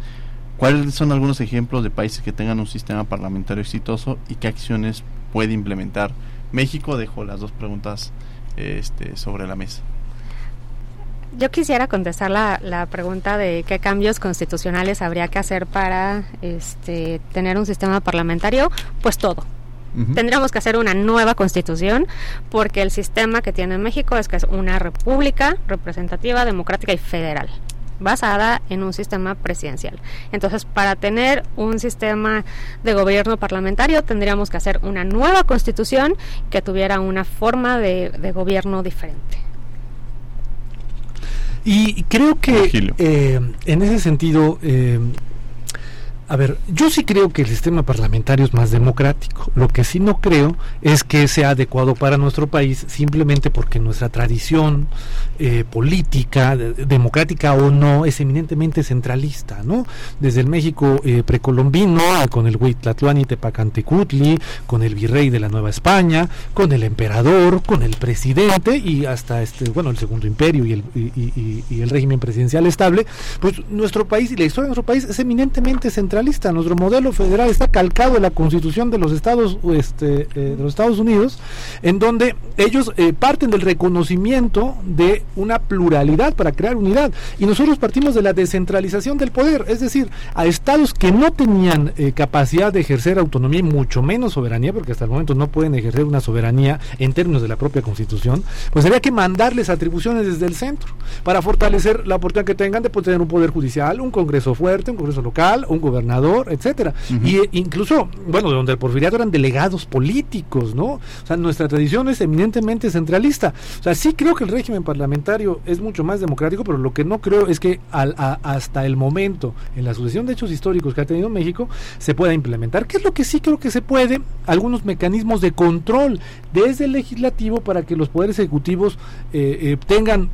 [0.58, 5.04] ¿cuáles son algunos ejemplos de países que tengan un sistema parlamentario exitoso y qué acciones
[5.34, 6.12] puede implementar
[6.52, 6.98] México?
[6.98, 8.12] Dejo las dos preguntas
[8.58, 9.82] este, sobre la mesa.
[11.38, 17.22] Yo quisiera contestar la, la, pregunta de qué cambios constitucionales habría que hacer para este,
[17.32, 18.72] tener un sistema parlamentario.
[19.02, 19.46] Pues todo.
[20.14, 22.06] Tendríamos que hacer una nueva constitución
[22.52, 27.50] porque el sistema que tiene México es que es una república representativa, democrática y federal
[28.00, 30.00] basada en un sistema presidencial.
[30.32, 32.46] Entonces, para tener un sistema
[32.84, 36.16] de gobierno parlamentario tendríamos que hacer una nueva constitución
[36.52, 39.47] que tuviera una forma de, de gobierno diferente.
[41.70, 45.02] Y creo que eh, en ese sentido, eh,
[46.30, 49.50] A ver, yo sí creo que el sistema parlamentario es más democrático.
[49.56, 54.10] Lo que sí no creo es que sea adecuado para nuestro país simplemente porque nuestra
[54.10, 54.88] tradición
[55.40, 59.88] eh, política, democrática o no, es eminentemente centralista, ¿no?
[60.20, 65.48] Desde el México eh, precolombino, con el Huitlatlán y Tepacantecutli, con el virrey de la
[65.48, 70.66] Nueva España, con el emperador, con el presidente y hasta este, bueno, el Segundo Imperio
[70.66, 70.84] y el,
[71.70, 73.06] y el régimen presidencial estable,
[73.40, 77.50] pues nuestro país y la historia de nuestro país es eminentemente centralista nuestro modelo federal
[77.50, 81.40] está calcado en la Constitución de los Estados, este, eh, de los Estados Unidos,
[81.82, 87.12] en donde ellos eh, parten del reconocimiento de una pluralidad para crear unidad.
[87.40, 91.94] Y nosotros partimos de la descentralización del poder, es decir, a estados que no tenían
[91.98, 95.76] eh, capacidad de ejercer autonomía y mucho menos soberanía, porque hasta el momento no pueden
[95.76, 100.46] ejercer una soberanía en términos de la propia Constitución, pues había que mandarles atribuciones desde
[100.46, 104.12] el centro para fortalecer la oportunidad que tengan de poder tener un poder judicial, un
[104.12, 106.07] Congreso fuerte, un Congreso local, un gobernador
[106.50, 106.94] etcétera.
[107.24, 110.86] Y eh, incluso, bueno, donde el porfiriato eran delegados políticos, ¿no?
[110.86, 113.54] O sea, nuestra tradición es eminentemente centralista.
[113.80, 117.04] O sea, sí creo que el régimen parlamentario es mucho más democrático, pero lo que
[117.04, 121.02] no creo es que al, hasta el momento, en la sucesión de hechos históricos que
[121.02, 122.88] ha tenido México, se pueda implementar.
[122.88, 124.22] ¿Qué es lo que sí creo que se puede?
[124.46, 126.20] Algunos mecanismos de control
[126.54, 128.98] desde el legislativo para que los poderes ejecutivos
[129.34, 130.30] eh, eh, tengan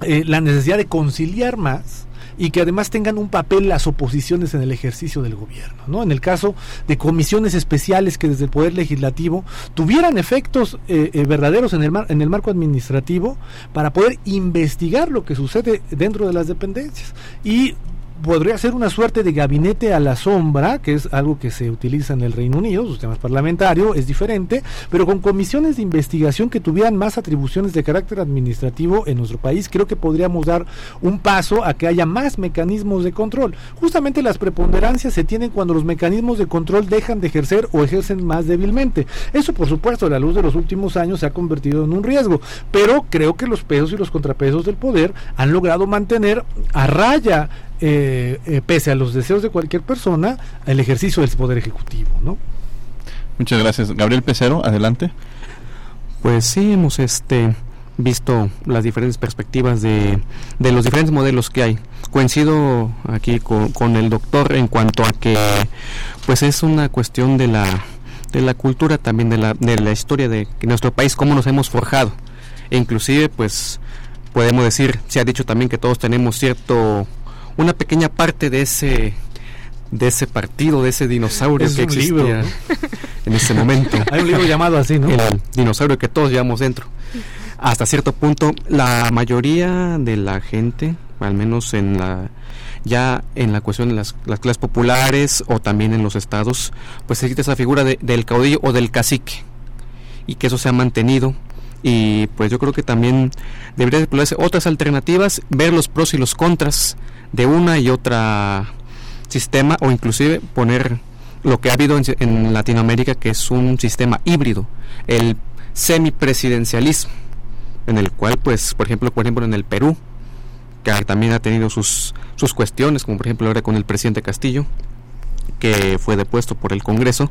[0.00, 2.07] la necesidad de conciliar más
[2.38, 5.82] y que además tengan un papel las oposiciones en el ejercicio del gobierno.
[5.86, 6.02] ¿no?
[6.02, 6.54] En el caso
[6.86, 11.90] de comisiones especiales que desde el Poder Legislativo tuvieran efectos eh, eh, verdaderos en el,
[11.90, 13.36] mar, en el marco administrativo
[13.72, 17.74] para poder investigar lo que sucede dentro de las dependencias y
[18.22, 22.14] podría ser una suerte de gabinete a la sombra, que es algo que se utiliza
[22.14, 26.60] en el Reino Unido, su sistema parlamentario es diferente, pero con comisiones de investigación que
[26.60, 30.66] tuvieran más atribuciones de carácter administrativo en nuestro país, creo que podríamos dar
[31.00, 33.54] un paso a que haya más mecanismos de control.
[33.80, 38.24] Justamente las preponderancias se tienen cuando los mecanismos de control dejan de ejercer o ejercen
[38.24, 39.06] más débilmente.
[39.32, 42.02] Eso, por supuesto, a la luz de los últimos años se ha convertido en un
[42.02, 46.86] riesgo, pero creo que los pesos y los contrapesos del poder han logrado mantener a
[46.86, 47.48] raya
[47.80, 52.36] eh, eh, pese a los deseos de cualquier persona, el ejercicio del poder ejecutivo, ¿no?
[53.38, 53.92] Muchas gracias.
[53.92, 55.12] Gabriel Pecero, adelante.
[56.22, 57.54] Pues sí, hemos este
[57.96, 60.20] visto las diferentes perspectivas de,
[60.58, 61.78] de los diferentes modelos que hay.
[62.10, 65.36] Coincido aquí con, con, el doctor en cuanto a que
[66.26, 67.64] pues es una cuestión de la,
[68.32, 71.70] de la cultura también, de la, de la historia de nuestro país, cómo nos hemos
[71.70, 72.12] forjado.
[72.70, 73.80] E inclusive pues
[74.32, 77.06] podemos decir, se ha dicho también que todos tenemos cierto
[77.58, 79.12] una pequeña parte de ese
[79.90, 82.44] de ese partido, de ese dinosaurio que existía
[83.24, 83.96] en ese momento.
[84.12, 85.08] Hay un libro llamado así, ¿no?
[85.08, 86.86] El dinosaurio que todos llevamos dentro.
[87.58, 92.30] Hasta cierto punto, la mayoría de la gente, al menos en la
[92.84, 96.72] ya en la cuestión de las, clases populares o también en los estados,
[97.06, 99.42] pues existe esa figura del caudillo o del cacique
[100.26, 101.34] y que eso se ha mantenido
[101.82, 103.30] y pues yo creo que también
[103.76, 106.96] debería explotarse otras alternativas, ver los pros y los contras
[107.32, 108.66] de una y otra
[109.28, 110.98] sistema o inclusive poner
[111.42, 114.66] lo que ha habido en, Latinoamérica que es un sistema híbrido,
[115.06, 115.36] el
[115.72, 117.12] semipresidencialismo,
[117.86, 119.96] en el cual pues por ejemplo, por ejemplo en el Perú,
[120.82, 124.66] que también ha tenido sus, sus cuestiones, como por ejemplo ahora con el presidente Castillo,
[125.58, 127.30] que fue depuesto por el Congreso,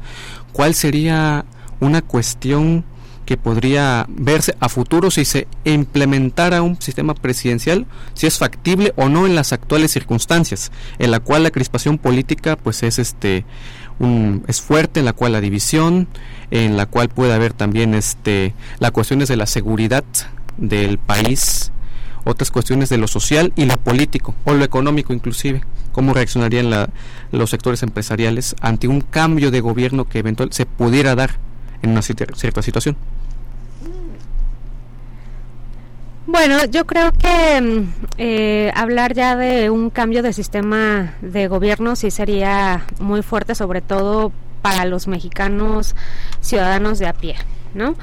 [0.51, 1.45] ¿cuál sería
[1.79, 2.83] una cuestión
[3.28, 9.10] que podría verse a futuro si se implementara un sistema presidencial, si es factible o
[9.10, 13.44] no en las actuales circunstancias, en la cual la crispación política pues es este
[14.00, 16.08] un, es fuerte, en la cual la división,
[16.52, 20.06] en la cual puede haber también este las cuestiones de la seguridad
[20.56, 21.74] del país,
[22.24, 26.70] otras cuestiones de lo social y lo político o lo económico inclusive, cómo reaccionarían
[27.34, 31.46] los sectores empresariales ante un cambio de gobierno que eventualmente se pudiera dar
[31.82, 32.96] en una cierta situación.
[36.28, 41.96] Bueno, yo creo que mm, eh, hablar ya de un cambio de sistema de gobierno
[41.96, 45.96] sí sería muy fuerte, sobre todo para los mexicanos
[46.42, 47.36] ciudadanos de a pie,
[47.74, 47.96] ¿no?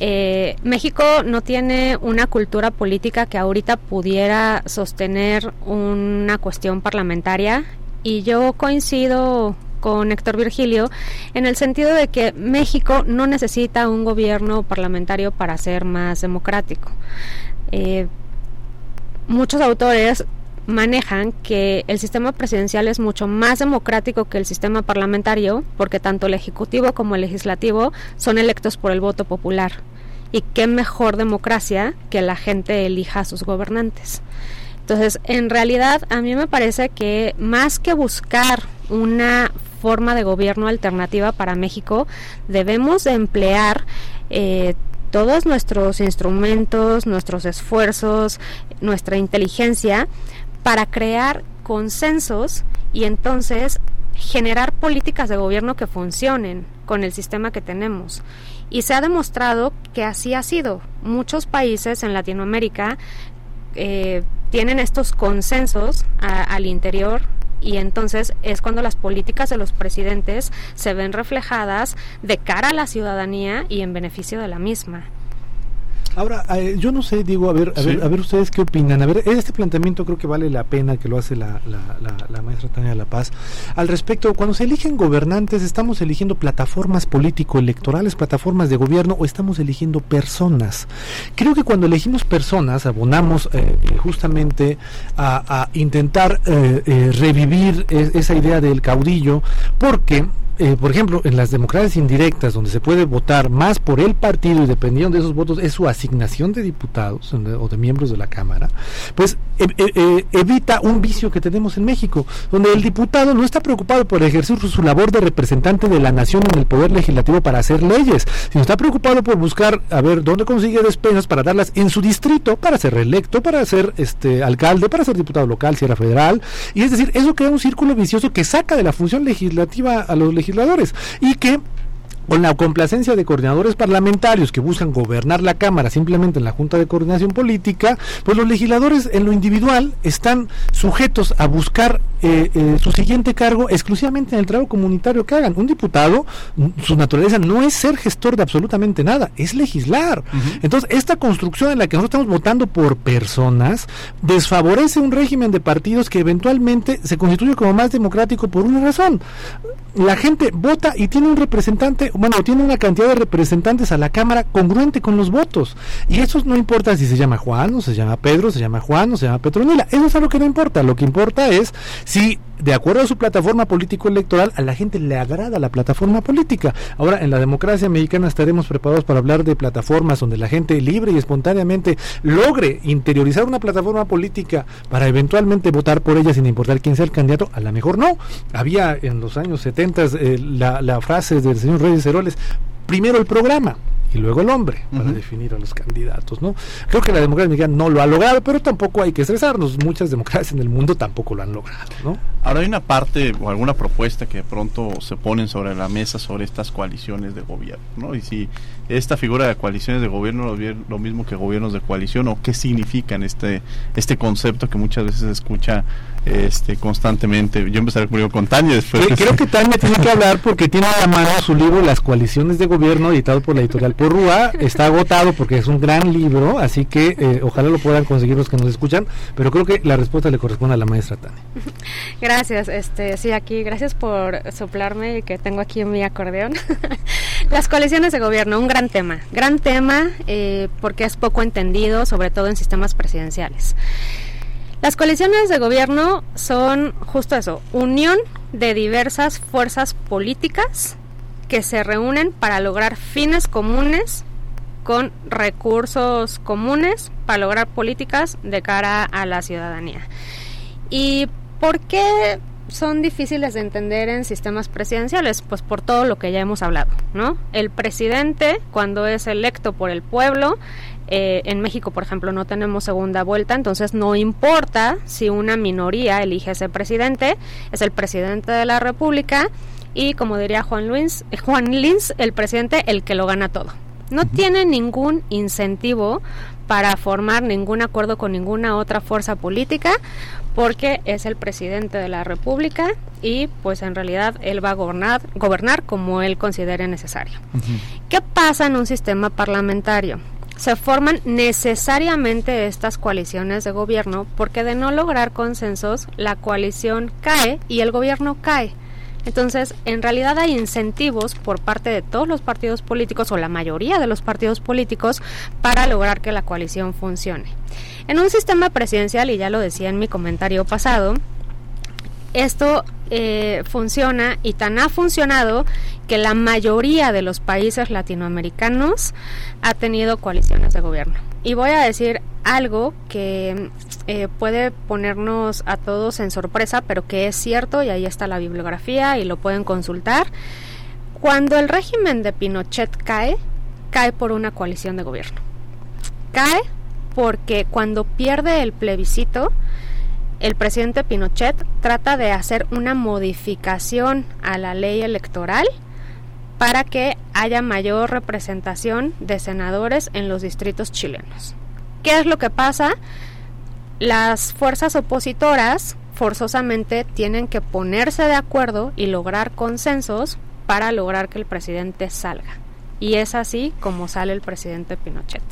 [0.00, 7.64] Eh, México no tiene una cultura política que ahorita pudiera sostener una cuestión parlamentaria
[8.02, 10.88] y yo coincido con Héctor Virgilio
[11.34, 16.92] en el sentido de que México no necesita un gobierno parlamentario para ser más democrático.
[17.72, 18.06] Eh,
[19.26, 20.24] muchos autores
[20.66, 26.28] manejan que el sistema presidencial es mucho más democrático que el sistema parlamentario porque tanto
[26.28, 29.72] el ejecutivo como el legislativo son electos por el voto popular.
[30.30, 34.22] Y qué mejor democracia que la gente elija a sus gobernantes.
[34.80, 39.50] Entonces, en realidad, a mí me parece que más que buscar una
[39.82, 42.06] forma de gobierno alternativa para México,
[42.46, 43.84] debemos emplear
[44.30, 44.74] eh,
[45.10, 48.38] todos nuestros instrumentos, nuestros esfuerzos,
[48.80, 50.06] nuestra inteligencia
[50.62, 52.62] para crear consensos
[52.92, 53.80] y entonces
[54.14, 58.22] generar políticas de gobierno que funcionen con el sistema que tenemos.
[58.70, 60.80] Y se ha demostrado que así ha sido.
[61.02, 62.98] Muchos países en Latinoamérica
[63.74, 67.22] eh, tienen estos consensos al interior
[67.62, 72.74] y entonces es cuando las políticas de los presidentes se ven reflejadas de cara a
[72.74, 75.04] la ciudadanía y en beneficio de la misma.
[76.14, 79.00] Ahora, eh, yo no sé, digo, a ver, a ver, a ver ustedes qué opinan.
[79.00, 82.68] A ver, este planteamiento creo que vale la pena que lo hace la, la, maestra
[82.68, 83.32] Tania La Paz.
[83.76, 89.58] Al respecto, cuando se eligen gobernantes, ¿estamos eligiendo plataformas político-electorales, plataformas de gobierno o estamos
[89.58, 90.86] eligiendo personas?
[91.34, 94.76] Creo que cuando elegimos personas, abonamos eh, justamente
[95.16, 99.42] a, intentar eh, revivir e, esa idea del caudillo,
[99.78, 100.26] porque
[100.58, 104.62] eh, por ejemplo, en las democracias indirectas, donde se puede votar más por el partido
[104.62, 108.26] y dependiendo de esos votos es su asignación de diputados o de miembros de la
[108.26, 108.68] Cámara,
[109.14, 113.44] pues e, e, e, evita un vicio que tenemos en México, donde el diputado no
[113.44, 117.40] está preocupado por ejercer su, labor de representante de la nación en el poder legislativo
[117.40, 121.72] para hacer leyes, sino está preocupado por buscar a ver dónde consigue despensas para darlas
[121.74, 125.86] en su distrito, para ser reelecto, para ser este alcalde, para ser diputado local, si
[125.86, 126.42] era federal,
[126.74, 130.14] y es decir, eso crea un círculo vicioso que saca de la función legislativa a
[130.14, 131.60] los legisladores legisladores y que
[132.28, 136.78] con la complacencia de coordinadores parlamentarios que buscan gobernar la Cámara simplemente en la Junta
[136.78, 142.76] de Coordinación Política, pues los legisladores en lo individual están sujetos a buscar eh, eh,
[142.80, 145.54] su siguiente cargo exclusivamente en el trabajo comunitario que hagan.
[145.56, 146.24] Un diputado,
[146.84, 150.22] su naturaleza no es ser gestor de absolutamente nada, es legislar.
[150.62, 153.88] Entonces, esta construcción en la que nosotros estamos votando por personas
[154.22, 159.20] desfavorece un régimen de partidos que eventualmente se constituye como más democrático por una razón.
[159.94, 164.10] La gente vota y tiene un representante bueno, tiene una cantidad de representantes a la
[164.10, 165.76] Cámara congruente con los votos.
[166.08, 169.12] Y eso no importa si se llama Juan, o se llama Pedro, se llama Juan,
[169.12, 169.86] o se llama Petronila.
[169.90, 170.82] Eso es lo que no importa.
[170.82, 171.72] Lo que importa es
[172.04, 176.74] si, de acuerdo a su plataforma político-electoral, a la gente le agrada la plataforma política.
[176.98, 181.12] Ahora, en la democracia mexicana estaremos preparados para hablar de plataformas donde la gente libre
[181.12, 186.96] y espontáneamente logre interiorizar una plataforma política para eventualmente votar por ella sin importar quién
[186.96, 187.50] sea el candidato.
[187.52, 188.18] A lo mejor no.
[188.52, 192.36] Había en los años 70 eh, la, la frase del señor Reyes Ceroles,
[192.86, 193.76] primero el programa
[194.14, 196.54] y luego el hombre para definir a los candidatos, ¿no?
[196.88, 199.82] Creo que la democracia mexicana no lo ha logrado, pero tampoco hay que estresarnos.
[199.82, 202.18] Muchas democracias en el mundo tampoco lo han logrado, ¿no?
[202.42, 206.18] Ahora hay una parte o alguna propuesta que de pronto se ponen sobre la mesa
[206.18, 208.14] sobre estas coaliciones de gobierno, ¿no?
[208.14, 208.48] Y si
[208.88, 210.56] esta figura de coaliciones de gobierno
[210.88, 213.62] lo mismo que gobiernos de coalición o qué significan este
[213.96, 215.84] este concepto que muchas veces se escucha
[216.24, 217.68] este constantemente.
[217.70, 219.06] Yo empezaré primero con Tania después.
[219.16, 222.58] Creo que Tania tiene que hablar porque tiene a la mano su libro Las coaliciones
[222.58, 224.52] de gobierno editado por la editorial Porrúa.
[224.60, 228.48] Está agotado porque es un gran libro, así que eh, ojalá lo puedan conseguir los
[228.48, 231.42] que nos escuchan, pero creo que la respuesta le corresponde a la maestra Tania.
[232.20, 236.52] Gracias, este sí aquí, gracias por soplarme y que tengo aquí mi acordeón.
[237.50, 242.30] Las coaliciones de gobierno, un gran tema, gran tema eh, porque es poco entendido, sobre
[242.30, 243.76] todo en sistemas presidenciales.
[244.80, 248.16] Las coaliciones de gobierno son justo eso, unión
[248.54, 250.96] de diversas fuerzas políticas
[251.48, 254.24] que se reúnen para lograr fines comunes
[254.84, 260.00] con recursos comunes para lograr políticas de cara a la ciudadanía.
[260.88, 261.28] ¿Y
[261.60, 262.40] por qué
[262.72, 265.42] son difíciles de entender en sistemas presidenciales?
[265.42, 267.36] Pues por todo lo que ya hemos hablado, ¿no?
[267.52, 270.58] El presidente, cuando es electo por el pueblo,
[271.08, 276.22] eh, en México, por ejemplo, no tenemos segunda vuelta, entonces no importa si una minoría
[276.22, 277.36] elige ese presidente,
[277.70, 279.50] es el presidente de la República
[279.94, 283.72] y, como diría Juan Luis, eh, Juan Lins, el presidente el que lo gana todo.
[284.10, 286.22] No tiene ningún incentivo
[286.66, 289.92] para formar ningún acuerdo con ninguna otra fuerza política
[290.54, 292.88] porque es el presidente de la República
[293.22, 297.38] y pues en realidad él va a gobernar, gobernar como él considere necesario.
[298.08, 300.20] ¿Qué pasa en un sistema parlamentario?
[300.56, 307.58] se forman necesariamente estas coaliciones de gobierno porque de no lograr consensos la coalición cae
[307.66, 308.72] y el gobierno cae.
[309.24, 313.98] Entonces, en realidad hay incentivos por parte de todos los partidos políticos o la mayoría
[313.98, 315.22] de los partidos políticos
[315.60, 317.46] para lograr que la coalición funcione.
[318.08, 321.14] En un sistema presidencial, y ya lo decía en mi comentario pasado,
[322.34, 325.66] esto eh, funciona y tan ha funcionado
[326.08, 329.14] que la mayoría de los países latinoamericanos
[329.60, 331.14] ha tenido coaliciones de gobierno.
[331.42, 333.70] Y voy a decir algo que
[334.06, 338.38] eh, puede ponernos a todos en sorpresa, pero que es cierto y ahí está la
[338.38, 340.26] bibliografía y lo pueden consultar.
[341.20, 343.36] Cuando el régimen de Pinochet cae,
[343.90, 345.40] cae por una coalición de gobierno.
[346.32, 346.62] Cae
[347.14, 349.52] porque cuando pierde el plebiscito,
[350.40, 355.66] el presidente Pinochet trata de hacer una modificación a la ley electoral
[356.58, 361.54] para que haya mayor representación de senadores en los distritos chilenos.
[362.02, 362.94] ¿Qué es lo que pasa?
[364.00, 371.38] Las fuerzas opositoras forzosamente tienen que ponerse de acuerdo y lograr consensos para lograr que
[371.38, 372.58] el presidente salga.
[372.98, 375.42] Y es así como sale el presidente Pinochet.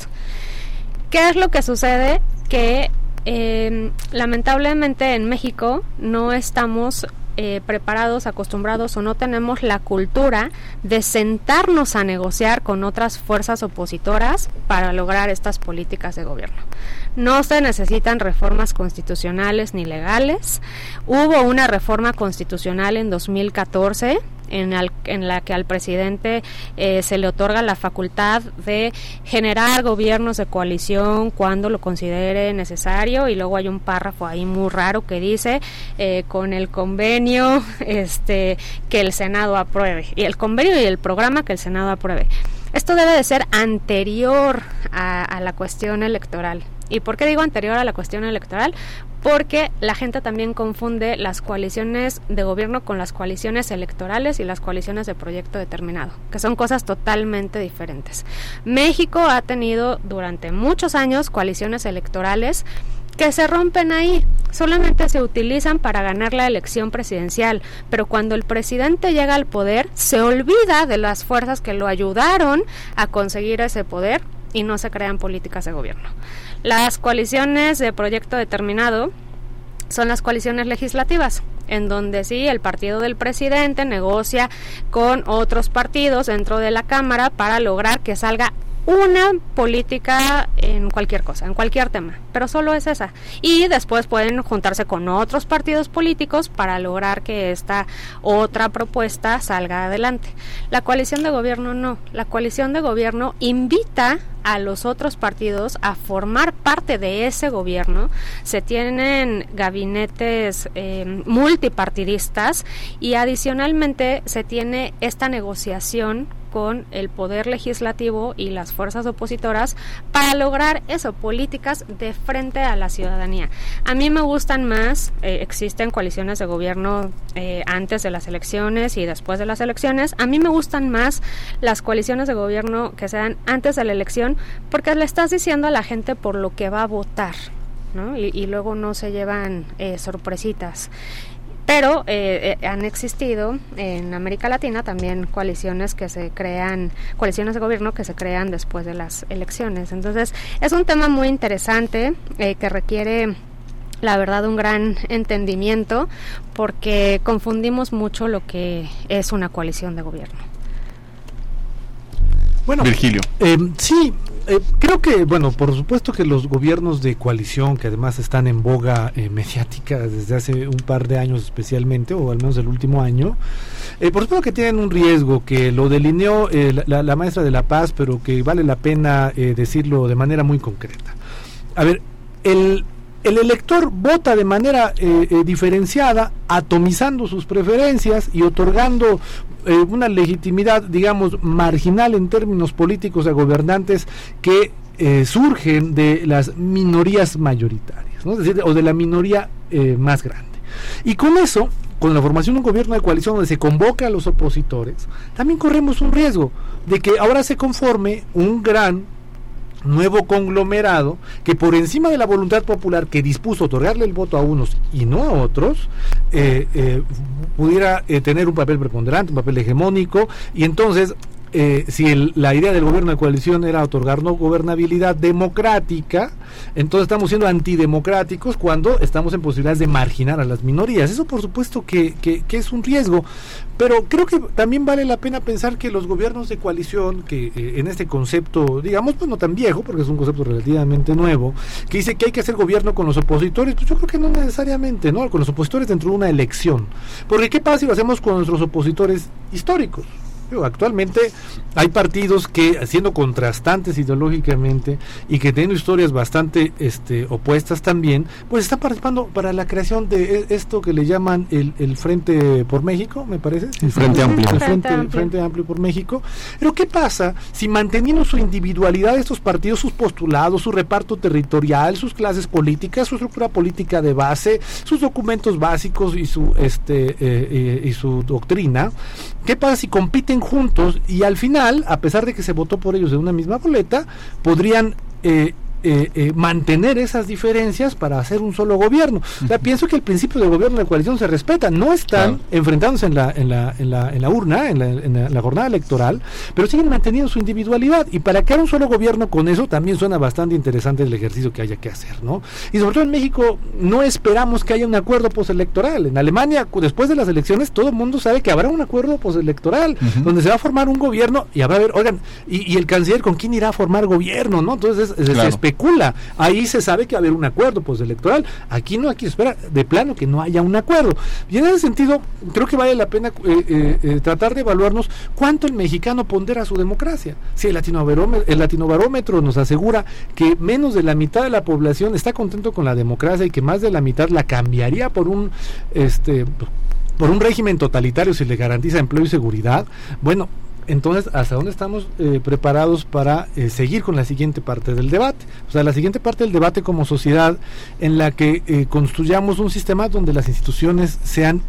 [1.11, 2.21] ¿Qué es lo que sucede?
[2.47, 2.89] Que
[3.25, 7.05] eh, lamentablemente en México no estamos
[7.35, 10.51] eh, preparados, acostumbrados o no tenemos la cultura
[10.83, 16.61] de sentarnos a negociar con otras fuerzas opositoras para lograr estas políticas de gobierno.
[17.15, 20.61] No se necesitan reformas constitucionales ni legales.
[21.07, 24.19] Hubo una reforma constitucional en 2014
[24.51, 24.73] en,
[25.05, 26.43] en la que al presidente
[26.77, 28.93] eh, se le otorga la facultad de
[29.23, 34.69] generar gobiernos de coalición cuando lo considere necesario y luego hay un párrafo ahí muy
[34.69, 35.61] raro que dice
[35.97, 38.57] eh, con el convenio este
[38.89, 42.27] que el Senado apruebe y el convenio y el programa que el Senado apruebe.
[42.73, 44.61] Esto debe de ser anterior
[44.93, 46.63] a la cuestión electoral.
[46.91, 48.75] ¿Y por qué digo anterior a la cuestión electoral?
[49.23, 54.59] Porque la gente también confunde las coaliciones de gobierno con las coaliciones electorales y las
[54.59, 58.25] coaliciones de proyecto determinado, que son cosas totalmente diferentes.
[58.65, 62.65] México ha tenido durante muchos años coaliciones electorales
[63.15, 68.43] que se rompen ahí, solamente se utilizan para ganar la elección presidencial, pero cuando el
[68.43, 72.63] presidente llega al poder se olvida de las fuerzas que lo ayudaron
[72.95, 74.21] a conseguir ese poder
[74.53, 76.09] y no se crean políticas de gobierno.
[76.63, 79.11] Las coaliciones de proyecto determinado
[79.89, 84.49] son las coaliciones legislativas, en donde sí el partido del presidente negocia
[84.91, 88.53] con otros partidos dentro de la Cámara para lograr que salga
[88.85, 93.13] una política en cualquier cosa, en cualquier tema, pero solo es esa.
[93.41, 97.87] Y después pueden juntarse con otros partidos políticos para lograr que esta
[98.21, 100.29] otra propuesta salga adelante.
[100.69, 101.97] La coalición de gobierno no.
[102.13, 108.09] La coalición de gobierno invita a los otros partidos a formar parte de ese gobierno.
[108.43, 112.65] Se tienen gabinetes eh, multipartidistas
[112.99, 119.75] y adicionalmente se tiene esta negociación con el poder legislativo y las fuerzas opositoras
[120.11, 123.49] para lograr eso, políticas de frente a la ciudadanía.
[123.85, 128.97] A mí me gustan más, eh, existen coaliciones de gobierno eh, antes de las elecciones
[128.97, 131.23] y después de las elecciones, a mí me gustan más
[131.61, 134.37] las coaliciones de gobierno que se dan antes de la elección
[134.69, 137.35] porque le estás diciendo a la gente por lo que va a votar.
[137.93, 138.15] ¿no?
[138.15, 140.89] Y, luego no se llevan eh, sorpresitas
[141.71, 147.61] pero eh, eh, han existido en América Latina también coaliciones que se crean, coaliciones de
[147.61, 149.93] gobierno que se crean después de las elecciones.
[149.93, 153.37] Entonces, es un tema muy interesante eh, que requiere
[154.01, 156.09] la verdad un gran entendimiento
[156.51, 160.39] porque confundimos mucho lo que es una coalición de gobierno.
[162.65, 163.21] Bueno, Virgilio.
[163.77, 164.13] sí,
[164.47, 168.63] eh, creo que, bueno, por supuesto que los gobiernos de coalición, que además están en
[168.63, 173.01] boga eh, mediática desde hace un par de años especialmente, o al menos el último
[173.01, 173.37] año,
[173.99, 177.63] eh, por supuesto que tienen un riesgo que lo delineó la, la, maestra de la
[177.63, 181.15] paz, pero que vale la pena decirlo de manera muy concreta.
[181.75, 182.01] A ver,
[182.43, 182.83] el,
[183.23, 184.93] el elector vota de manera
[185.45, 189.19] diferenciada, atomizando sus preferencias y otorgando
[189.65, 194.07] eh, una legitimidad, digamos, marginal en términos políticos a gobernantes
[194.41, 198.33] que eh, surgen de las minorías mayoritarias, ¿no?
[198.33, 200.49] es decir, o de la minoría eh, más grande.
[201.03, 201.69] Y con eso,
[201.99, 205.59] con la formación de un gobierno de coalición donde se convoca a los opositores, también
[205.59, 206.51] corremos un riesgo
[206.87, 209.03] de que ahora se conforme un gran
[209.83, 214.41] nuevo conglomerado que por encima de la voluntad popular que dispuso otorgarle el voto a
[214.41, 215.89] unos y no a otros,
[216.31, 217.03] eh, eh,
[217.57, 221.15] pudiera eh, tener un papel preponderante, un papel hegemónico, y entonces
[221.53, 226.31] eh, si la idea del gobierno de coalición era otorgar no gobernabilidad democrática,
[226.75, 231.11] entonces estamos siendo antidemocráticos cuando estamos en posibilidades de marginar a las minorías.
[231.11, 233.25] Eso por supuesto que, que, es un riesgo,
[233.77, 237.73] pero creo que también vale la pena pensar que los gobiernos de coalición, que eh,
[237.77, 241.53] en este concepto, digamos, pues no tan viejo, porque es un concepto relativamente nuevo,
[241.89, 244.29] que dice que hay que hacer gobierno con los opositores, pues yo creo que no
[244.29, 245.29] necesariamente, ¿no?
[245.29, 246.87] Con los opositores dentro de una elección.
[247.27, 250.05] Porque ¿qué pasa si lo hacemos con nuestros opositores históricos?
[250.63, 251.31] Actualmente
[251.75, 254.99] hay partidos que, siendo contrastantes ideológicamente
[255.29, 260.39] y que tienen historias bastante este, opuestas también, pues están participando para la creación de
[260.39, 263.69] e, esto que le llaman el, el Frente por México, me parece.
[263.81, 264.49] El Frente Amplio.
[264.49, 266.21] El Frente, Frente Amplio por México.
[266.59, 272.13] Pero ¿qué pasa si manteniendo su individualidad estos partidos, sus postulados, su reparto territorial, sus
[272.13, 277.81] clases políticas, su estructura política de base, sus documentos básicos y su, este, eh, eh,
[277.85, 278.91] y su doctrina,
[279.45, 282.95] ¿qué pasa si compiten juntos y al final, a pesar de que se votó por
[282.95, 284.05] ellos de una misma boleta,
[284.41, 285.53] podrían eh,
[285.83, 289.21] eh, eh, mantener esas diferencias para hacer un solo gobierno.
[289.43, 293.07] O sea, pienso que el principio del gobierno de coalición se respeta, no están enfrentándose
[293.07, 296.21] en la, en, la, en, la, en la urna, en la, en la, jornada electoral,
[296.53, 300.19] pero siguen manteniendo su individualidad y para crear un solo gobierno con eso también suena
[300.19, 302.43] bastante interesante el ejercicio que haya que hacer, ¿no?
[302.71, 306.05] Y sobre todo en México no esperamos que haya un acuerdo postelectoral.
[306.05, 309.97] En Alemania, después de las elecciones, todo el mundo sabe que habrá un acuerdo postelectoral,
[310.23, 313.21] donde se va a formar un gobierno y habrá a ver, oigan, y, el canciller
[313.21, 314.73] con quién irá a formar gobierno, ¿no?
[314.73, 315.57] Entonces es,
[316.37, 318.45] Ahí se sabe que va a haber un acuerdo postelectoral.
[318.69, 321.15] Aquí no, aquí espera de plano que no haya un acuerdo.
[321.49, 322.21] Y en ese sentido,
[322.53, 326.65] creo que vale la pena eh, eh, eh, tratar de evaluarnos cuánto el mexicano pondera
[326.65, 327.35] su democracia.
[327.55, 330.05] Si el latinobarómetro, el nos asegura
[330.35, 333.61] que menos de la mitad de la población está contento con la democracia y que
[333.61, 335.51] más de la mitad la cambiaría por un
[335.93, 336.45] este
[337.17, 339.85] por un régimen totalitario si le garantiza empleo y seguridad,
[340.21, 340.49] bueno,
[340.91, 345.45] entonces, ¿hasta dónde estamos eh, preparados para eh, seguir con la siguiente parte del debate?
[345.69, 347.57] O sea, la siguiente parte del debate como sociedad
[348.01, 351.61] en la que eh, construyamos un sistema donde las instituciones sean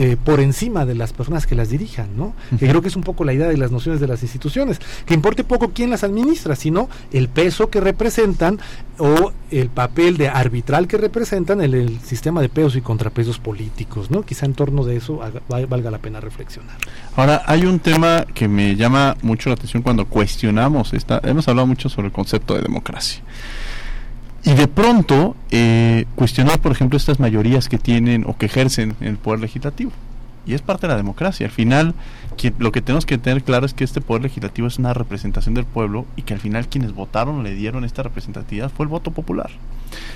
[0.00, 2.32] eh, por encima de las personas que las dirijan, ¿no?
[2.56, 5.12] Que creo que es un poco la idea de las nociones de las instituciones, que
[5.12, 8.60] importe poco quién las administra, sino el peso que representan
[8.98, 14.08] o el papel de arbitral que representan en el sistema de pesos y contrapesos políticos,
[14.08, 14.22] ¿no?
[14.22, 15.18] Quizá en torno de eso
[15.48, 16.76] valga la pena reflexionar.
[17.16, 21.66] Ahora, hay un tema que me llama mucho la atención cuando cuestionamos esta, hemos hablado
[21.66, 23.20] mucho sobre el concepto de democracia.
[24.44, 29.16] Y de pronto, eh, cuestionar, por ejemplo, estas mayorías que tienen o que ejercen el
[29.16, 29.92] poder legislativo.
[30.46, 31.46] Y es parte de la democracia.
[31.46, 31.94] Al final,
[32.58, 35.66] lo que tenemos que tener claro es que este poder legislativo es una representación del
[35.66, 39.50] pueblo y que al final quienes votaron le dieron esta representatividad fue el voto popular.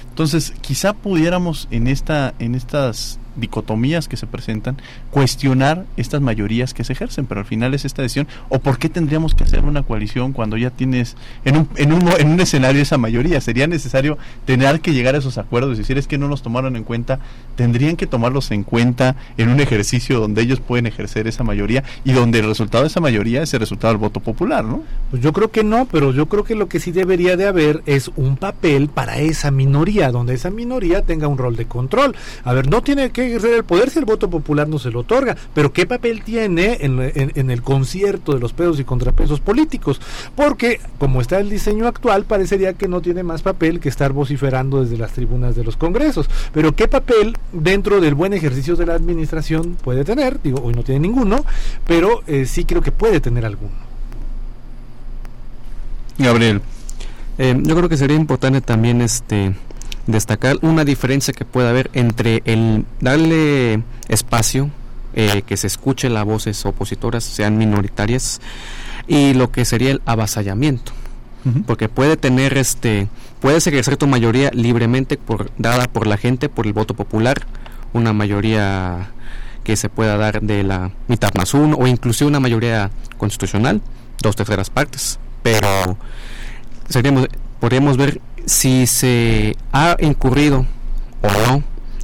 [0.09, 4.77] Entonces, quizá pudiéramos en esta en estas dicotomías que se presentan,
[5.11, 8.89] cuestionar estas mayorías que se ejercen, pero al final es esta decisión, o por qué
[8.89, 12.83] tendríamos que hacer una coalición cuando ya tienes en un, en un, en un escenario
[12.83, 16.43] esa mayoría, sería necesario tener que llegar a esos acuerdos, decir es que no los
[16.43, 17.21] tomaron en cuenta,
[17.57, 22.13] tendrían que tomarlos en cuenta en un ejercicio donde ellos pueden ejercer esa mayoría y
[22.13, 24.83] donde el resultado de esa mayoría es el resultado del voto popular, ¿no?
[25.11, 27.83] Pues yo creo que no, pero yo creo que lo que sí debería de haber
[27.87, 32.15] es un papel para esa minoría, donde esa minoría tenga un rol de control.
[32.45, 35.01] A ver, no tiene que ejercer el poder si el voto popular no se lo
[35.01, 35.37] otorga.
[35.55, 40.01] Pero ¿qué papel tiene en, el concierto de los pesos y contrapesos políticos?
[40.35, 44.83] Porque, como está el diseño actual, parecería que no tiene más papel que estar vociferando
[44.83, 46.29] desde las tribunas de los congresos.
[46.53, 50.41] Pero ¿qué papel dentro del buen ejercicio de la administración puede tener?
[50.43, 51.45] Digo, hoy no tiene ninguno,
[51.87, 53.93] pero eh, sí creo que puede tener alguno.
[56.19, 56.61] Gabriel.
[57.43, 59.53] Eh, yo creo que sería importante también este
[60.07, 64.71] destacar una diferencia que puede haber entre el darle espacio,
[65.15, 68.41] eh, que se escuche las voces opositoras, sean minoritarias,
[69.09, 70.93] y lo que sería el avasallamiento.
[71.67, 73.09] Porque puede tener este,
[73.41, 77.45] puedes ejercer tu mayoría libremente por, dada por la gente, por el voto popular,
[77.93, 79.11] una mayoría
[79.65, 83.83] que se pueda dar de la mitad más uno, o inclusive una mayoría constitucional,
[84.23, 85.19] dos terceras partes.
[85.43, 85.99] Pero
[86.93, 87.29] seríamos,
[87.61, 90.67] podríamos ver si se ha incurrido
[91.23, 91.63] o no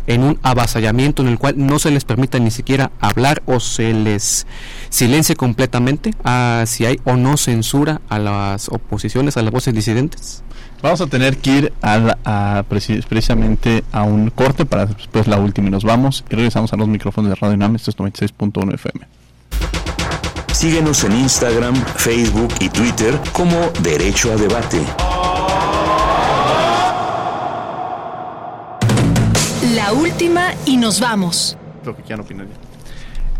[0.09, 3.93] en un avasallamiento en el cual no se les permita ni siquiera hablar o se
[3.93, 4.47] les
[4.89, 10.43] silencie completamente, a si hay o no censura a las oposiciones, a las voces disidentes.
[10.83, 15.71] Vamos a tener que ir a, precisamente a un corte para después la última y
[15.71, 19.07] nos vamos y regresamos a los micrófonos de Radio NAM, esto es 96.1 FM.
[20.59, 24.81] Síguenos en Instagram, Facebook y Twitter como Derecho a Debate.
[29.77, 31.57] La última y nos vamos.
[31.85, 32.49] Lo que quieran opinar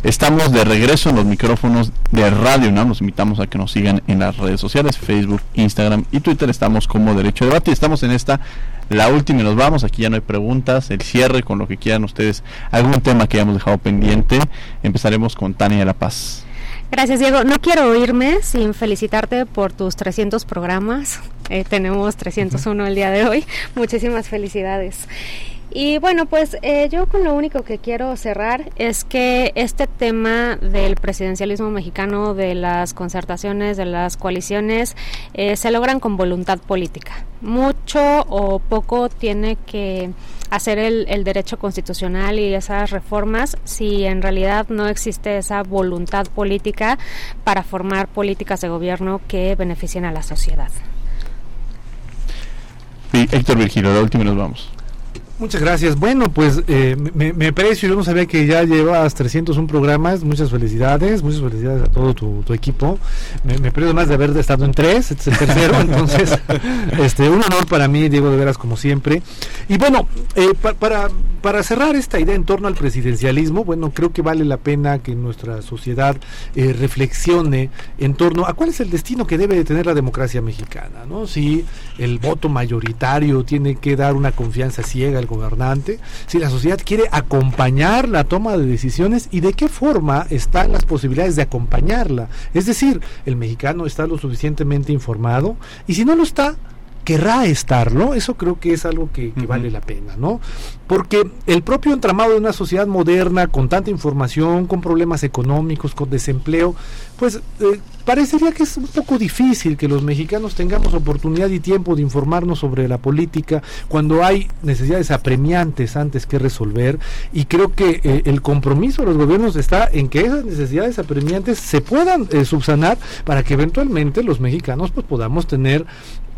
[0.05, 2.91] Estamos de regreso en los micrófonos de Radio UNAM.
[2.91, 6.49] Los invitamos a que nos sigan en las redes sociales, Facebook, Instagram y Twitter.
[6.49, 8.39] Estamos como Derecho a Debate y estamos en esta,
[8.91, 9.83] la última y nos vamos.
[9.83, 12.45] Aquí ya no hay preguntas, el cierre con lo que quieran ustedes.
[12.71, 14.39] Algún tema que hayamos dejado pendiente.
[14.85, 16.45] Empezaremos con Tania la Paz.
[16.91, 17.45] Gracias, Diego.
[17.45, 21.21] No quiero irme sin felicitarte por tus 300 programas.
[21.51, 23.45] Eh, tenemos 301 el día de hoy.
[23.75, 25.07] Muchísimas felicidades.
[25.71, 30.57] Y bueno, pues eh, yo con lo único que quiero cerrar es que este tema
[30.57, 34.97] del presidencialismo mexicano, de las concertaciones, de las coaliciones,
[35.35, 37.25] eh, se logran con voluntad política.
[37.43, 40.11] Mucho o poco tiene que
[40.51, 46.27] hacer el, el, derecho constitucional y esas reformas si en realidad no existe esa voluntad
[46.29, 46.99] política
[47.45, 50.71] para formar políticas de gobierno que beneficien a la sociedad.
[53.13, 54.78] Sí, Héctor Virgilio, la última nos vamos.
[55.39, 55.95] Muchas gracias.
[55.95, 57.89] Bueno, pues eh, me, me aprecio.
[57.89, 60.25] Yo no sabía que ya llevas 301 programas.
[60.25, 61.23] Muchas felicidades.
[61.23, 62.99] Muchas felicidades a todo tu, tu equipo.
[63.45, 65.13] Me, me aprecio más de haber estado en tres.
[65.13, 65.81] Este es el tercero.
[65.81, 66.37] entonces,
[66.99, 69.23] este, un honor para mí, Diego, de veras, como siempre.
[69.69, 71.09] Y bueno, eh, pa, para,
[71.41, 75.15] para cerrar esta idea en torno al presidencialismo, bueno, creo que vale la pena que
[75.15, 76.17] nuestra sociedad
[76.55, 80.43] eh, reflexione en torno a cuál es el destino que debe de tener la democracia
[80.43, 81.27] mexicana, ¿no?
[81.27, 81.65] Si
[81.99, 87.05] el voto mayoritario tiene que dar una confianza ciega al gobernante, si la sociedad quiere
[87.11, 92.29] acompañar la toma de decisiones y de qué forma están las posibilidades de acompañarla.
[92.55, 96.57] Es decir, el mexicano está lo suficientemente informado y si no lo está,
[97.05, 99.47] querrá estarlo, eso creo que es algo que, que uh -huh.
[99.47, 100.41] vale la pena, ¿no?
[100.87, 106.11] Porque el propio entramado de una sociedad moderna, con tanta información, con problemas económicos, con
[106.11, 106.75] desempleo,
[107.19, 111.95] pues eh, parecería que es un poco difícil que los mexicanos tengamos oportunidad y tiempo
[111.95, 116.99] de informarnos sobre la política cuando hay necesidades apremiantes antes que resolver
[117.35, 121.59] y creo que eh, el compromiso de los gobiernos está en que esas necesidades apremiantes
[121.59, 125.85] se puedan eh, subsanar para que eventualmente los mexicanos pues podamos tener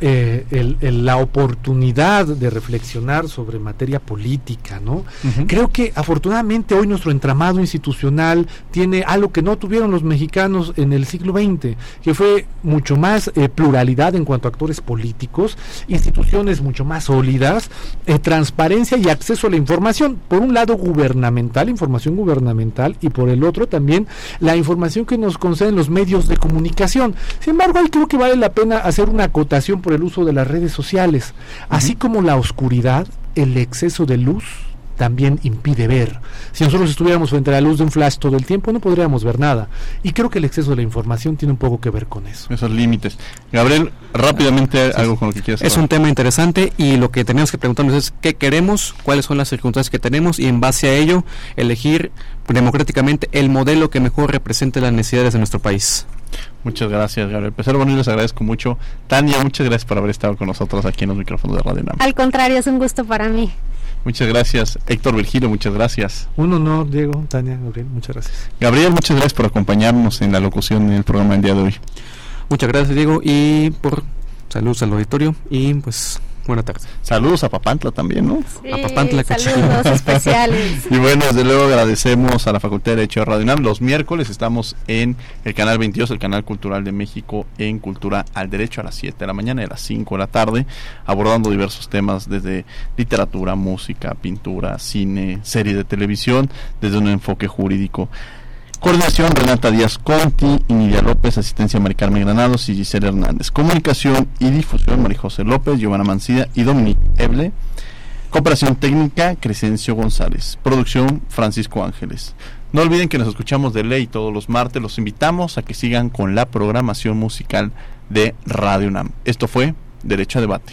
[0.01, 4.93] eh, el, el, la oportunidad de reflexionar sobre materia política, ¿no?
[4.95, 5.47] Uh -huh.
[5.47, 10.93] Creo que afortunadamente hoy nuestro entramado institucional tiene algo que no tuvieron los mexicanos en
[10.93, 15.57] el siglo XX, que fue mucho más eh, pluralidad en cuanto a actores políticos,
[15.89, 17.71] instituciones mucho más sólidas,
[18.07, 23.29] eh, transparencia y acceso a la información, por un lado gubernamental, información gubernamental, y por
[23.29, 24.07] el otro también
[24.41, 27.15] la información que nos conceden los medios de comunicación.
[27.41, 30.33] Sin embargo, ahí creo que vale la pena hacer una acotación por el uso de
[30.33, 31.67] las redes sociales, uh -huh.
[31.71, 34.45] así como la oscuridad, el exceso de luz
[35.01, 36.21] también impide ver.
[36.53, 39.25] Si nosotros estuviéramos frente a la luz de un flash todo el tiempo, no podríamos
[39.25, 39.69] ver nada.
[40.03, 42.53] Y creo que el exceso de la información tiene un poco que ver con eso.
[42.53, 43.17] Esos límites.
[43.51, 45.63] Gabriel, rápidamente sí, algo con lo que quieras.
[45.63, 49.39] Es un tema interesante y lo que tenemos que preguntarnos es qué queremos, cuáles son
[49.39, 51.25] las circunstancias que tenemos y en base a ello
[51.57, 52.13] elegir
[52.47, 56.05] democráticamente el modelo que mejor represente las necesidades de nuestro país.
[56.65, 57.79] Muchas gracias, Gabriel Pesaro.
[57.79, 58.79] Bueno, y les agradezco mucho.
[59.07, 61.97] Tania, muchas gracias por haber estado con nosotros aquí en los micrófonos de Radio NAM.
[61.99, 63.51] Al contrario, es un gusto para mí.
[64.05, 64.79] Muchas gracias.
[64.87, 66.29] Héctor Virgilio, muchas gracias.
[66.37, 68.51] Un honor, Diego, Tania, Gabriel, muchas gracias.
[68.59, 71.75] Gabriel, muchas gracias por acompañarnos en la locución en el programa del día de hoy.
[72.49, 74.03] Muchas gracias, Diego, y por
[74.49, 76.89] saludos al auditorio y pues Buenas tardes.
[77.03, 78.43] Saludos a Papantla también, ¿no?
[78.63, 80.87] Sí, a Papantla, saludos especiales.
[80.91, 83.61] y bueno, desde luego agradecemos a la Facultad de Derecho de Radio UNAM.
[83.63, 88.51] Los miércoles estamos en el canal 22, el canal cultural de México, en Cultura al
[88.51, 90.67] Derecho a las 7 de la mañana y a las 5 de la tarde,
[91.07, 92.65] abordando diversos temas desde
[92.97, 98.09] literatura, música, pintura, cine, serie de televisión, desde un enfoque jurídico.
[98.81, 103.51] Coordinación Renata Díaz Conti, Nidia López, asistencia Mari Carmen Granados y Giselle Hernández.
[103.51, 107.53] Comunicación y difusión María José López, Giovanna Mancida y Dominique Eble.
[108.31, 110.59] Cooperación técnica Crescencio González.
[110.63, 112.35] Producción Francisco Ángeles.
[112.73, 114.81] No olviden que nos escuchamos de ley todos los martes.
[114.81, 117.73] Los invitamos a que sigan con la programación musical
[118.09, 119.11] de Radio UNAM.
[119.27, 120.73] Esto fue Derecho a Debate.